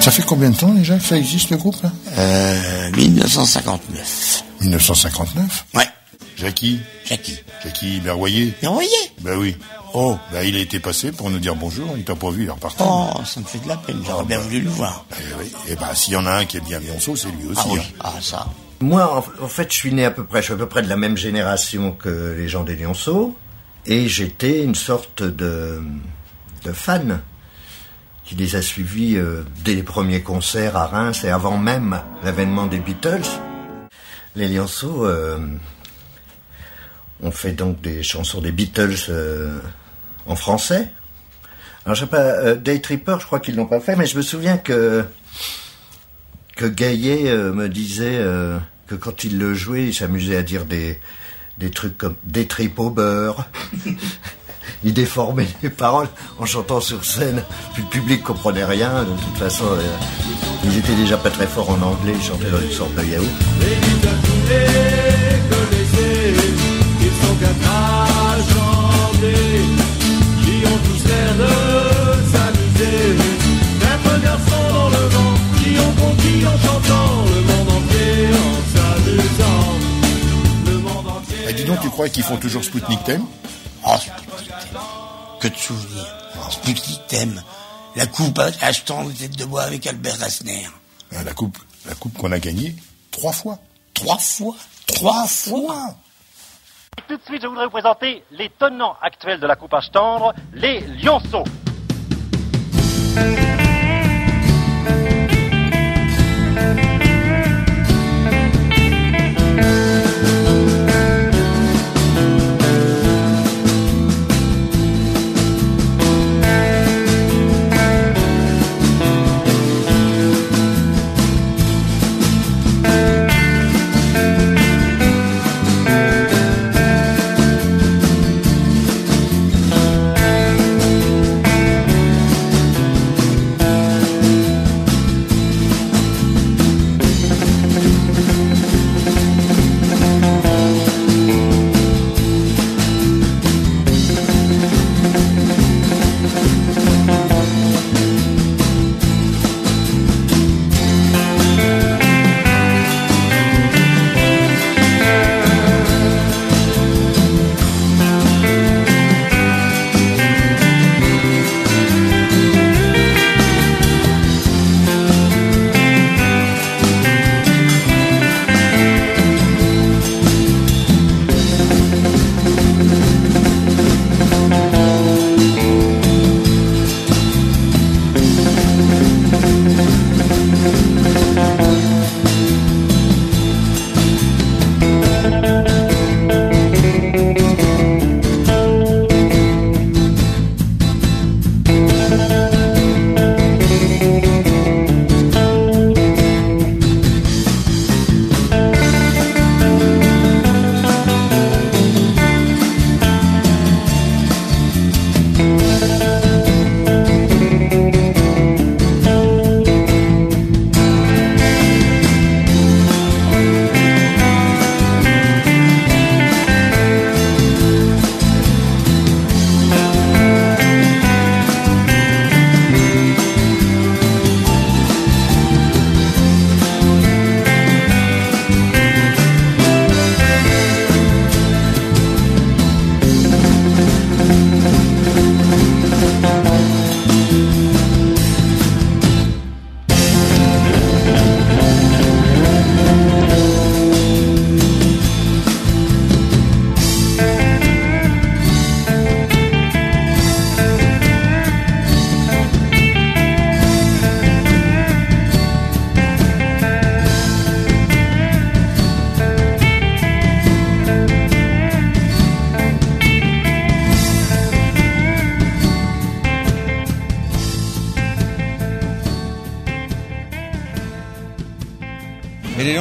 Ça 0.00 0.10
fait 0.10 0.24
combien 0.24 0.50
de 0.50 0.56
temps 0.56 0.74
déjà 0.74 0.96
que 0.96 1.04
ça 1.04 1.16
existe 1.16 1.50
le 1.50 1.56
groupe 1.58 1.80
là? 1.80 1.92
Euh, 2.18 2.90
1959. 2.96 4.51
1959 4.62 5.66
Ouais. 5.74 5.84
Jackie 6.36 6.80
Jackie. 7.04 7.38
Jackie 7.62 8.00
Berroyer 8.00 8.52
Berroyer 8.62 8.88
Ben 9.20 9.36
oui. 9.36 9.56
Oh, 9.94 10.16
ben 10.32 10.42
il 10.42 10.56
a 10.56 10.60
été 10.60 10.80
passé 10.80 11.12
pour 11.12 11.28
nous 11.30 11.38
dire 11.38 11.54
bonjour, 11.54 11.94
il 11.98 12.04
t'a 12.04 12.14
pas 12.14 12.30
vu, 12.30 12.44
il 12.44 12.48
est 12.48 12.50
repartant. 12.52 13.14
Oh, 13.14 13.24
ça 13.26 13.40
me 13.40 13.44
fait 13.44 13.58
de 13.58 13.68
la 13.68 13.76
peine, 13.76 14.02
j'aurais 14.06 14.24
bien 14.24 14.38
voulu 14.38 14.60
le 14.60 14.70
voir. 14.70 15.04
Ben 15.10 15.18
oui. 15.38 15.52
Et 15.68 15.76
ben 15.76 15.94
s'il 15.94 16.14
y 16.14 16.16
en 16.16 16.24
a 16.24 16.32
un 16.32 16.44
qui 16.46 16.56
est 16.56 16.60
bien 16.60 16.80
lionceau, 16.80 17.14
c'est 17.14 17.28
lui 17.28 17.46
aussi. 17.50 17.60
Ah 17.62 17.68
oui, 17.72 17.80
hein. 17.80 18.00
ah 18.04 18.12
ça. 18.20 18.46
Moi, 18.80 19.04
en, 19.38 19.44
en 19.44 19.48
fait, 19.48 19.70
je 19.70 19.76
suis 19.76 19.92
né 19.92 20.04
à 20.06 20.10
peu 20.10 20.24
près, 20.24 20.40
je 20.40 20.46
suis 20.46 20.54
à 20.54 20.56
peu 20.56 20.66
près 20.66 20.82
de 20.82 20.88
la 20.88 20.96
même 20.96 21.16
génération 21.16 21.92
que 21.92 22.34
les 22.36 22.48
gens 22.48 22.64
des 22.64 22.74
Lionceaux. 22.74 23.36
Et 23.84 24.08
j'étais 24.08 24.64
une 24.64 24.74
sorte 24.74 25.22
de, 25.22 25.82
de 26.64 26.72
fan 26.72 27.20
qui 28.24 28.34
les 28.34 28.56
a 28.56 28.62
suivis 28.62 29.16
euh, 29.16 29.42
dès 29.64 29.74
les 29.74 29.82
premiers 29.82 30.22
concerts 30.22 30.76
à 30.76 30.86
Reims 30.86 31.22
et 31.24 31.28
avant 31.28 31.58
même 31.58 32.00
l'avènement 32.24 32.66
des 32.66 32.78
Beatles. 32.78 33.26
Les 34.34 34.48
Lionceaux 34.48 35.04
euh, 35.04 35.38
ont 37.22 37.30
fait 37.30 37.52
donc 37.52 37.80
des 37.82 38.02
chansons 38.02 38.40
des 38.40 38.52
Beatles 38.52 38.96
euh, 39.10 39.58
en 40.26 40.36
français. 40.36 40.90
Alors 41.84 41.94
je 41.94 42.00
sais 42.00 42.10
pas, 42.10 42.22
euh, 42.22 42.54
Day 42.54 42.80
Tripper, 42.80 43.16
je 43.20 43.26
crois 43.26 43.40
qu'ils 43.40 43.56
l'ont 43.56 43.66
pas 43.66 43.80
fait, 43.80 43.94
mais 43.96 44.06
je 44.06 44.16
me 44.16 44.22
souviens 44.22 44.56
que 44.56 45.04
que 46.56 46.66
Gaillet 46.66 47.34
me 47.34 47.68
disait 47.68 48.22
que 48.86 48.94
quand 48.94 49.24
il 49.24 49.38
le 49.38 49.54
jouait, 49.54 49.86
il 49.86 49.94
s'amusait 49.94 50.36
à 50.36 50.42
dire 50.42 50.66
des 50.66 50.98
des 51.58 51.70
trucs 51.70 51.96
comme 51.96 52.14
des 52.24 52.46
tripes 52.46 52.78
au 52.78 52.90
beurre. 52.90 53.48
il 54.84 54.92
déformait 54.92 55.48
les 55.62 55.70
paroles 55.70 56.08
en 56.38 56.44
chantant 56.44 56.80
sur 56.80 57.04
scène. 57.04 57.42
Puis 57.72 57.82
le 57.82 57.88
public 57.88 58.22
comprenait 58.22 58.66
rien. 58.66 59.04
De 59.04 59.10
toute 59.10 59.38
façon, 59.38 59.64
ils 60.64 60.78
étaient 60.78 60.94
déjà 60.94 61.16
pas 61.16 61.30
très 61.30 61.46
forts 61.46 61.70
en 61.70 61.80
anglais. 61.82 62.14
Ils 62.14 62.22
chantaient 62.22 62.50
dans 62.50 62.60
une 62.60 62.70
sorte 62.70 62.94
de 62.94 63.04
yaourt. 63.04 63.28
Ils 67.00 67.16
sont 67.26 67.34
quatre 67.40 67.68
à 67.68 68.36
chanter, 68.52 69.44
qui 70.42 70.66
ont 70.66 70.78
tous 70.86 71.02
l'air 71.08 71.32
de 71.34 71.52
s'amuser. 72.32 73.16
Quatre 73.80 74.22
garçons 74.22 74.68
dans 74.72 74.88
le 74.90 75.04
vent, 75.08 75.34
qui 75.62 75.70
ont 75.78 75.94
conquis 76.00 76.46
en 76.46 76.56
chantant 76.58 77.24
le 77.34 77.40
monde 77.42 77.70
entier, 77.70 78.28
en 78.32 78.54
s'amusant. 78.72 79.72
Le 80.66 80.74
monde 80.78 81.08
entier. 81.08 81.48
Et 81.48 81.52
dis 81.52 81.64
donc, 81.64 81.80
tu 81.80 81.90
crois 81.90 82.08
qu'ils 82.08 82.24
font 82.24 82.36
toujours 82.36 82.64
Sputnik 82.64 83.02
Thème 83.04 83.24
Oh, 83.84 83.90
Sputnik 83.98 84.48
Thème. 84.48 84.80
Que 85.40 85.48
de 85.48 85.56
souvenirs. 85.56 86.06
Sputnik 86.50 87.00
Thème. 87.08 87.42
La 87.94 88.06
coupe 88.06 88.38
à 88.38 88.50
achetant 88.62 89.04
de 89.04 89.12
tête 89.12 89.36
de 89.36 89.44
bois 89.44 89.62
avec 89.62 89.86
Albert 89.86 90.18
Rasner. 90.18 90.66
Ah, 91.14 91.22
La 91.24 91.32
coupe, 91.34 91.58
la 91.86 91.94
coupe 91.94 92.16
qu'on 92.16 92.32
a 92.32 92.38
gagnée 92.38 92.74
trois 93.10 93.32
fois. 93.32 93.58
Trois 93.94 94.18
fois? 94.18 94.54
Trois 94.86 95.26
fois 95.26 95.94
Tout 97.08 97.16
de 97.16 97.22
suite, 97.24 97.42
je 97.42 97.46
voudrais 97.46 97.66
vous 97.66 97.70
présenter 97.70 98.24
les 98.30 98.48
tenants 98.58 98.96
actuels 99.02 99.40
de 99.40 99.46
la 99.46 99.56
coupe 99.56 99.74
à 99.74 99.80
tendre, 99.92 100.32
les 100.54 100.80
lionceaux. 101.02 101.44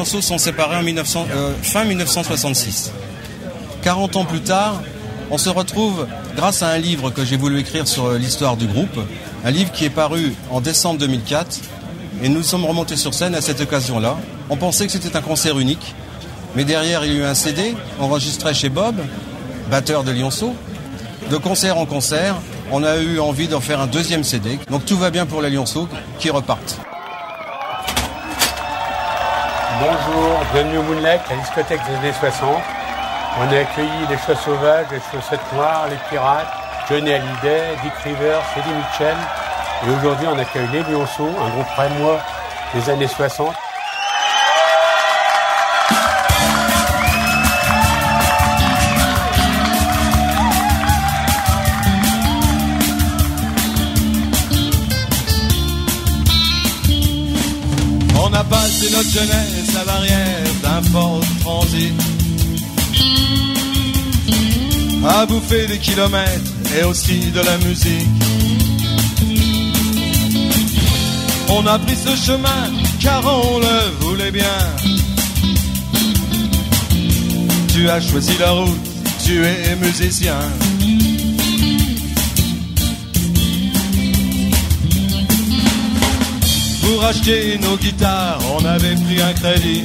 Lionceaux 0.02 0.22
sont 0.22 0.40
séparés 0.40 0.78
en 0.78 0.82
1900, 0.82 1.28
euh, 1.32 1.54
fin 1.62 1.84
1966. 1.84 2.92
40 3.84 4.16
ans 4.16 4.26
plus 4.26 4.42
tard, 4.42 4.82
on 5.30 5.38
se 5.38 5.48
retrouve 5.48 6.08
grâce 6.36 6.64
à 6.64 6.70
un 6.70 6.80
livre 6.80 7.12
que 7.12 7.24
j'ai 7.24 7.38
voulu 7.38 7.60
écrire 7.60 7.88
sur 7.88 8.06
euh, 8.06 8.18
l'histoire 8.18 8.58
du 8.58 8.66
groupe, 8.66 9.00
un 9.46 9.52
livre 9.52 9.72
qui 9.72 9.86
est 9.86 9.92
paru 9.92 10.34
en 10.50 10.60
décembre 10.60 10.98
2004, 11.02 11.60
et 12.24 12.30
nous 12.30 12.42
sommes 12.42 12.66
remontés 12.66 12.96
sur 12.96 13.14
scène 13.14 13.36
à 13.36 13.42
cette 13.42 13.62
occasion-là. 13.62 14.18
On 14.50 14.58
pensait 14.58 14.88
que 14.88 14.92
c'était 14.92 15.16
un 15.16 15.22
concert 15.22 15.60
unique, 15.60 15.94
mais 16.56 16.64
derrière 16.64 17.06
il 17.06 17.14
y 17.14 17.16
a 17.18 17.20
eu 17.20 17.24
un 17.24 17.36
CD 17.36 17.76
enregistré 18.00 18.56
chez 18.56 18.70
Bob, 18.70 18.96
batteur 19.70 20.04
de 20.04 20.12
Lionceaux. 20.12 20.56
De 21.30 21.38
concert 21.38 21.78
en 21.78 21.86
concert, 21.86 22.38
on 22.72 22.84
a 22.84 22.98
eu 22.98 23.20
envie 23.20 23.48
d'en 23.48 23.62
faire 23.62 23.80
un 23.80 23.88
deuxième 23.88 24.24
CD. 24.24 24.58
Donc 24.72 24.84
tout 24.84 24.98
va 24.98 25.12
bien 25.12 25.28
pour 25.28 25.44
les 25.44 25.52
Lionceaux 25.52 25.88
qui 26.18 26.32
repartent. 26.32 26.80
Bonjour, 29.82 30.38
bienvenue 30.54 30.78
au 30.78 30.84
Moonlight, 30.84 31.22
la 31.28 31.38
discothèque 31.38 31.82
des 31.88 31.96
années 31.96 32.14
60. 32.14 32.50
On 33.40 33.52
a 33.52 33.60
accueilli 33.62 33.90
les 34.12 34.18
chats 34.18 34.36
sauvages, 34.36 34.86
les 34.92 35.00
chaussettes 35.12 35.42
noires, 35.56 35.88
les 35.90 35.96
pirates, 36.08 36.46
Johnny 36.88 37.12
Hallyday, 37.12 37.78
Dick 37.82 37.94
Rivers, 38.04 38.44
Eddie 38.58 38.76
Mitchell. 38.76 39.18
Et 39.88 39.90
aujourd'hui, 39.90 40.28
on 40.32 40.38
accueille 40.38 40.68
les 40.72 40.84
Lionceaux, 40.84 41.32
un 41.44 41.50
groupe 41.50 41.70
rémois 41.76 42.20
des 42.76 42.92
années 42.92 43.08
60. 43.08 43.56
Passer 58.52 58.92
notre 58.92 59.10
jeunesse 59.10 59.76
à 59.82 59.86
l'arrière 59.86 60.48
d'un 60.62 60.82
fort 60.92 61.24
transit. 61.40 61.94
À 65.08 65.26
bouffer 65.26 65.66
des 65.68 65.80
kilomètres 65.80 66.52
et 66.78 66.84
aussi 66.84 67.20
de 67.38 67.42
la 67.50 67.58
musique. 67.66 68.08
On 71.50 71.66
a 71.66 71.80
pris 71.80 71.96
ce 71.96 72.14
chemin 72.26 72.64
car 73.02 73.24
on 73.26 73.60
le 73.60 73.78
voulait 74.02 74.32
bien. 74.32 74.60
Tu 77.74 77.90
as 77.90 78.02
choisi 78.02 78.38
la 78.38 78.52
route, 78.52 78.88
tu 79.26 79.44
es 79.44 79.76
musicien. 79.78 80.40
Pour 86.92 87.06
acheter 87.06 87.58
nos 87.60 87.78
guitares, 87.78 88.42
on 88.60 88.66
avait 88.66 88.96
pris 88.96 89.22
un 89.22 89.32
crédit. 89.32 89.84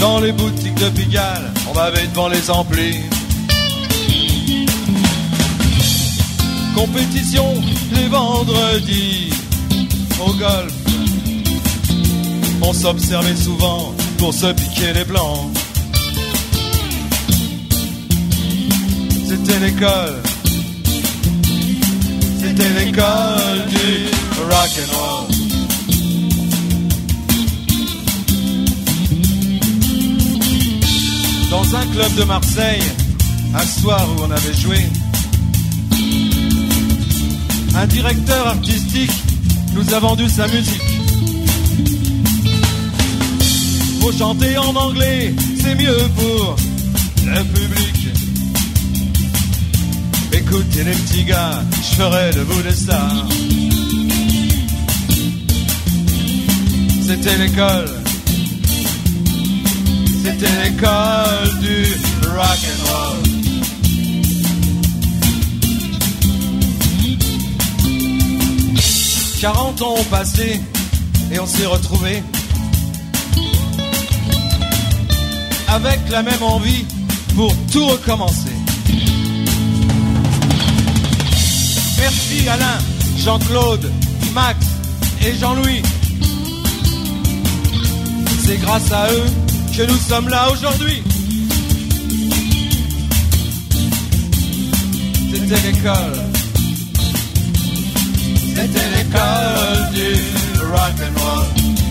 Dans 0.00 0.20
les 0.20 0.32
boutiques 0.32 0.74
de 0.76 0.88
Pigalle, 0.88 1.52
on 1.68 1.74
m'avait 1.74 2.06
devant 2.06 2.28
les 2.28 2.50
amplis. 2.50 3.00
Compétition 6.74 7.62
les 7.92 8.08
vendredis 8.08 9.30
au 10.26 10.32
golf. 10.32 10.72
On 12.62 12.72
s'observait 12.72 13.36
souvent 13.36 13.92
pour 14.16 14.32
se 14.32 14.46
piquer 14.46 14.94
les 14.94 15.04
blancs. 15.04 15.50
C'était 19.28 19.60
l'école 19.60 20.22
c'était 22.56 22.84
l'école 22.84 23.66
du 23.68 24.06
rock 24.50 24.72
and 24.80 24.96
roll. 24.96 25.26
Dans 31.50 31.76
un 31.76 31.86
club 31.86 32.14
de 32.16 32.24
Marseille, 32.24 32.82
un 33.54 33.80
soir 33.80 34.06
où 34.10 34.22
on 34.22 34.30
avait 34.30 34.54
joué, 34.54 34.78
un 37.76 37.86
directeur 37.86 38.46
artistique 38.48 39.12
nous 39.74 39.94
a 39.94 39.98
vendu 40.00 40.28
sa 40.28 40.46
musique. 40.48 40.82
Faut 44.00 44.12
chanter 44.12 44.58
en 44.58 44.74
anglais, 44.76 45.34
c'est 45.60 45.74
mieux 45.74 46.08
pour 46.16 46.56
le 47.24 47.42
public. 47.44 47.83
Écoutez 50.56 50.84
les 50.84 50.92
petits 50.92 51.24
gars, 51.24 51.64
je 51.72 51.96
ferai 51.96 52.30
de 52.30 52.40
vous 52.42 52.62
des 52.62 52.70
stars. 52.70 53.26
C'était 57.04 57.38
l'école, 57.38 57.90
c'était 60.22 60.52
l'école 60.62 61.58
du 61.60 61.86
rock 62.28 62.60
and 62.70 62.82
roll. 62.86 63.18
Quarante 69.40 69.82
ans 69.82 69.94
ont 69.98 70.04
passé 70.04 70.60
et 71.32 71.40
on 71.40 71.46
s'est 71.46 71.66
retrouvés 71.66 72.22
avec 75.66 75.98
la 76.10 76.22
même 76.22 76.42
envie 76.44 76.84
pour 77.34 77.52
tout 77.72 77.86
recommencer. 77.86 78.63
Alain, 82.48 82.78
Jean-Claude, 83.18 83.90
Max 84.34 84.66
et 85.24 85.34
Jean-Louis. 85.38 85.82
C'est 88.44 88.58
grâce 88.58 88.92
à 88.92 89.10
eux 89.10 89.24
que 89.76 89.82
nous 89.82 89.96
sommes 89.96 90.28
là 90.28 90.50
aujourd'hui. 90.50 91.02
C'était 95.32 95.72
l'école. 95.72 96.18
C'était 98.54 98.88
l'école 98.96 99.94
du 99.94 100.60
rock 100.60 100.96
and 101.00 101.20
roll. 101.20 101.83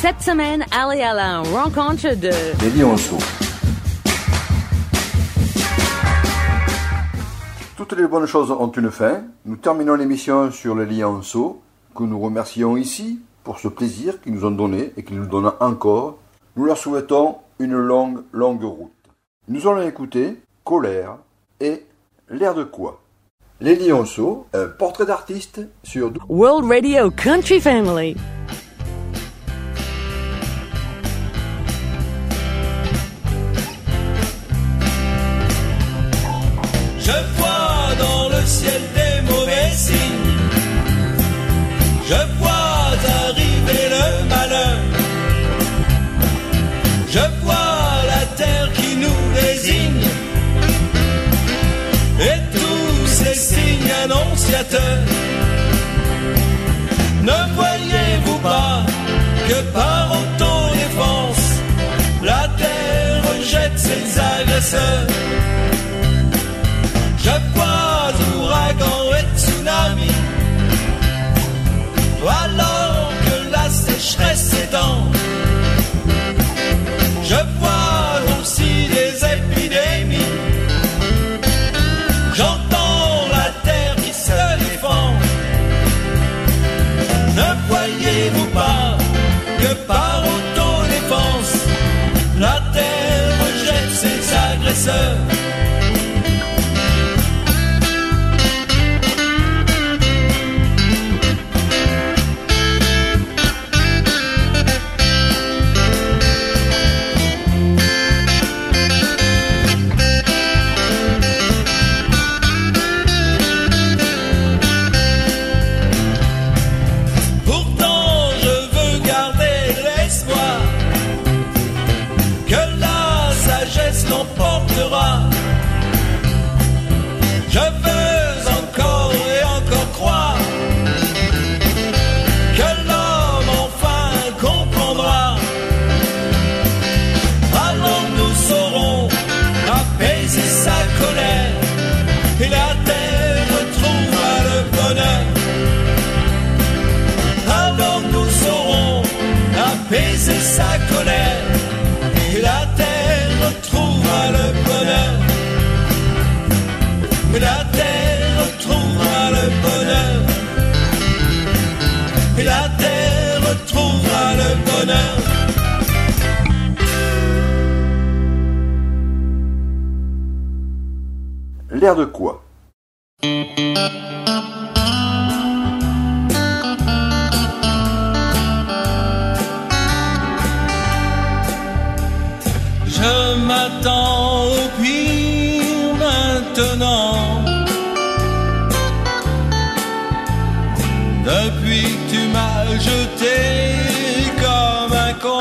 Cette 0.00 0.20
semaine, 0.20 0.64
allez 0.70 1.02
à 1.02 1.12
la 1.12 1.40
rencontre 1.40 2.14
de... 2.14 2.30
Les 2.62 2.70
lionceaux. 2.70 3.18
Toutes 7.76 7.94
les 7.94 8.06
bonnes 8.06 8.26
choses 8.26 8.52
ont 8.52 8.70
une 8.70 8.92
fin. 8.92 9.24
Nous 9.44 9.56
terminons 9.56 9.96
l'émission 9.96 10.52
sur 10.52 10.76
les 10.76 10.86
lionceaux, 10.86 11.60
que 11.96 12.04
nous 12.04 12.20
remercions 12.20 12.76
ici 12.76 13.18
pour 13.42 13.58
ce 13.58 13.66
plaisir 13.66 14.20
qu'ils 14.20 14.34
nous 14.34 14.44
ont 14.44 14.52
donné 14.52 14.92
et 14.96 15.02
qu'ils 15.02 15.18
nous 15.18 15.26
donnent 15.26 15.50
encore. 15.58 16.18
Nous 16.54 16.64
leur 16.64 16.78
souhaitons 16.78 17.38
une 17.58 17.74
longue, 17.74 18.22
longue 18.32 18.62
route. 18.62 18.92
Nous 19.48 19.66
allons 19.66 19.82
écouter 19.82 20.36
Colère 20.62 21.16
et 21.58 21.84
L'air 22.28 22.54
de 22.54 22.62
quoi? 22.62 23.00
Les 23.60 23.74
lionceaux, 23.74 24.46
un 24.54 24.66
portrait 24.68 25.06
d'artiste 25.06 25.60
sur 25.82 26.12
World 26.28 26.70
Radio 26.70 27.10
Country 27.10 27.60
Family. 27.60 28.14
Ses 64.68 65.37
L'air 171.80 171.94
de 171.94 172.04
quoi 172.04 172.42
Je 182.84 183.36
m'attends 183.46 184.46
au 184.46 184.82
pire 184.82 185.94
maintenant. 186.00 187.44
Depuis 191.24 191.82
que 191.82 192.10
tu 192.10 192.28
m'as 192.32 192.76
jeté 192.88 193.36
comme 194.42 194.94
un 195.06 195.12
con. 195.22 195.38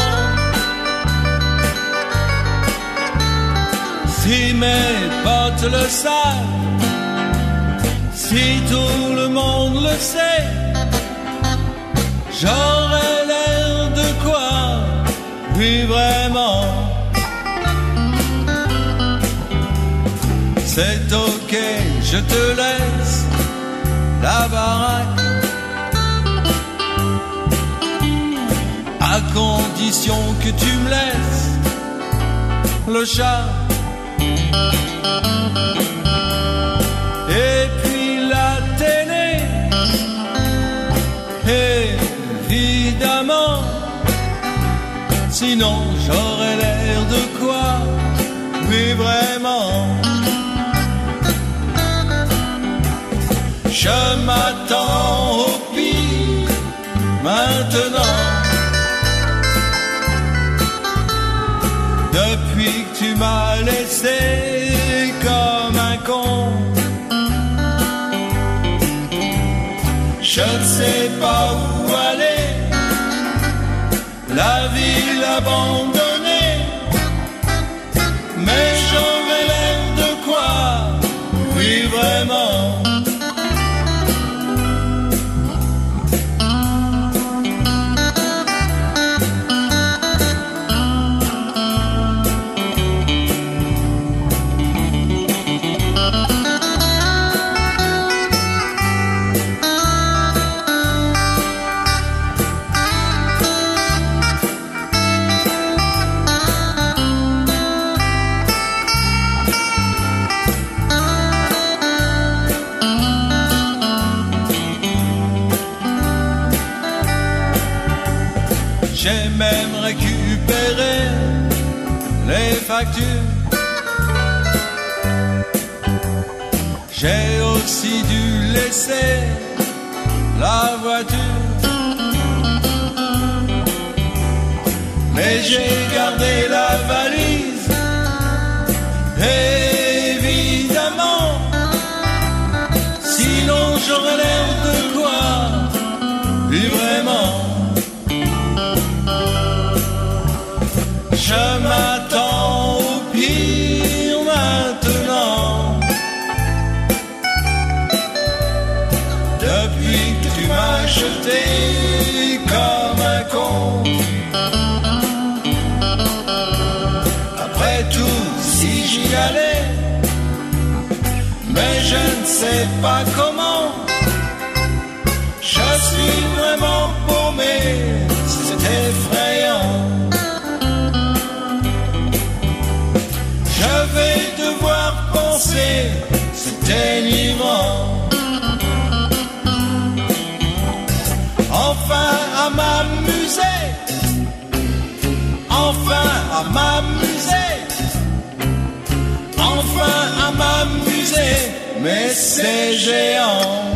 Si 4.19 4.53
mes 4.53 5.16
le 5.63 5.87
savent, 5.89 6.81
si 8.13 8.61
tout 8.69 9.15
le 9.15 9.27
monde 9.29 9.81
le 9.81 9.97
sait, 9.97 10.45
j'aurais 12.39 13.25
l'air 13.29 13.89
de 13.95 14.23
quoi 14.23 14.49
Oui, 15.55 15.83
vraiment. 15.83 16.63
C'est 20.65 21.11
ok, 21.11 21.57
je 22.03 22.17
te 22.17 22.43
laisse 22.61 23.25
la 24.21 24.47
baraque. 24.47 25.19
À 28.99 29.19
condition 29.33 30.19
que 30.43 30.49
tu 30.49 30.71
me 30.83 30.89
laisses 30.89 31.47
le 32.87 33.05
chat. 33.05 33.56
Et 37.29 37.67
puis 37.81 38.29
la 38.29 38.57
évidemment. 42.49 43.63
Sinon 45.29 45.77
j'aurais 46.05 46.55
l'air 46.57 46.99
de 47.15 47.21
quoi? 47.39 47.67
Oui, 48.69 48.93
vraiment. 48.93 49.71
Je 53.69 54.25
m'attends 54.25 55.45
au 55.45 55.75
pire 55.75 56.49
maintenant. 57.23 58.36
Depuis 62.17 62.85
que 62.85 62.97
tu 62.97 63.15
m'as 63.15 63.57
laissé 63.61 64.17
comme 65.21 65.77
un 65.91 65.97
con. 65.97 66.51
Je 70.19 70.41
ne 70.41 70.63
sais 70.77 71.09
pas 71.21 71.45
où 71.53 71.93
aller. 72.09 72.43
La 74.35 74.57
ville 74.77 75.23
abandonnée. 75.39 76.57
Mais 78.47 78.69
j'aurais 78.89 79.45
l'air 79.51 79.79
de 80.01 80.09
quoi 80.25 80.51
Oui, 81.55 81.71
vraiment. 81.95 82.46
J'ai 126.91 127.39
aussi 127.41 128.03
dû 128.03 128.53
laisser 128.53 129.23
la 130.37 130.75
voiture. 130.83 131.17
Mais 135.15 135.41
j'ai 135.43 135.95
gardé 135.95 136.49
la 136.49 136.75
valise, 136.89 137.26
mais 171.49 171.81
je 171.91 172.01
ne 172.19 172.25
sais 172.25 172.67
pas 172.81 173.03
comment. 173.15 173.71
Je 175.41 175.67
suis 175.87 176.19
vraiment 176.37 176.89
paumé, 177.07 177.57
c'est 178.27 178.63
effrayant. 178.87 179.69
Je 183.59 183.75
vais 183.95 184.19
devoir 184.45 184.91
penser, 185.13 185.73
c'est 186.33 186.59
dénigrant. 186.65 188.09
Enfin 191.51 192.11
à 192.43 192.49
m'amuser, 192.49 193.59
enfin 195.49 196.09
à 196.39 196.43
m'amuser 196.55 197.56
enfin 199.77 200.27
à 200.27 200.31
m'amuser, 200.31 201.51
mais 201.81 202.09
c'est 202.09 202.73
géant. 202.73 203.66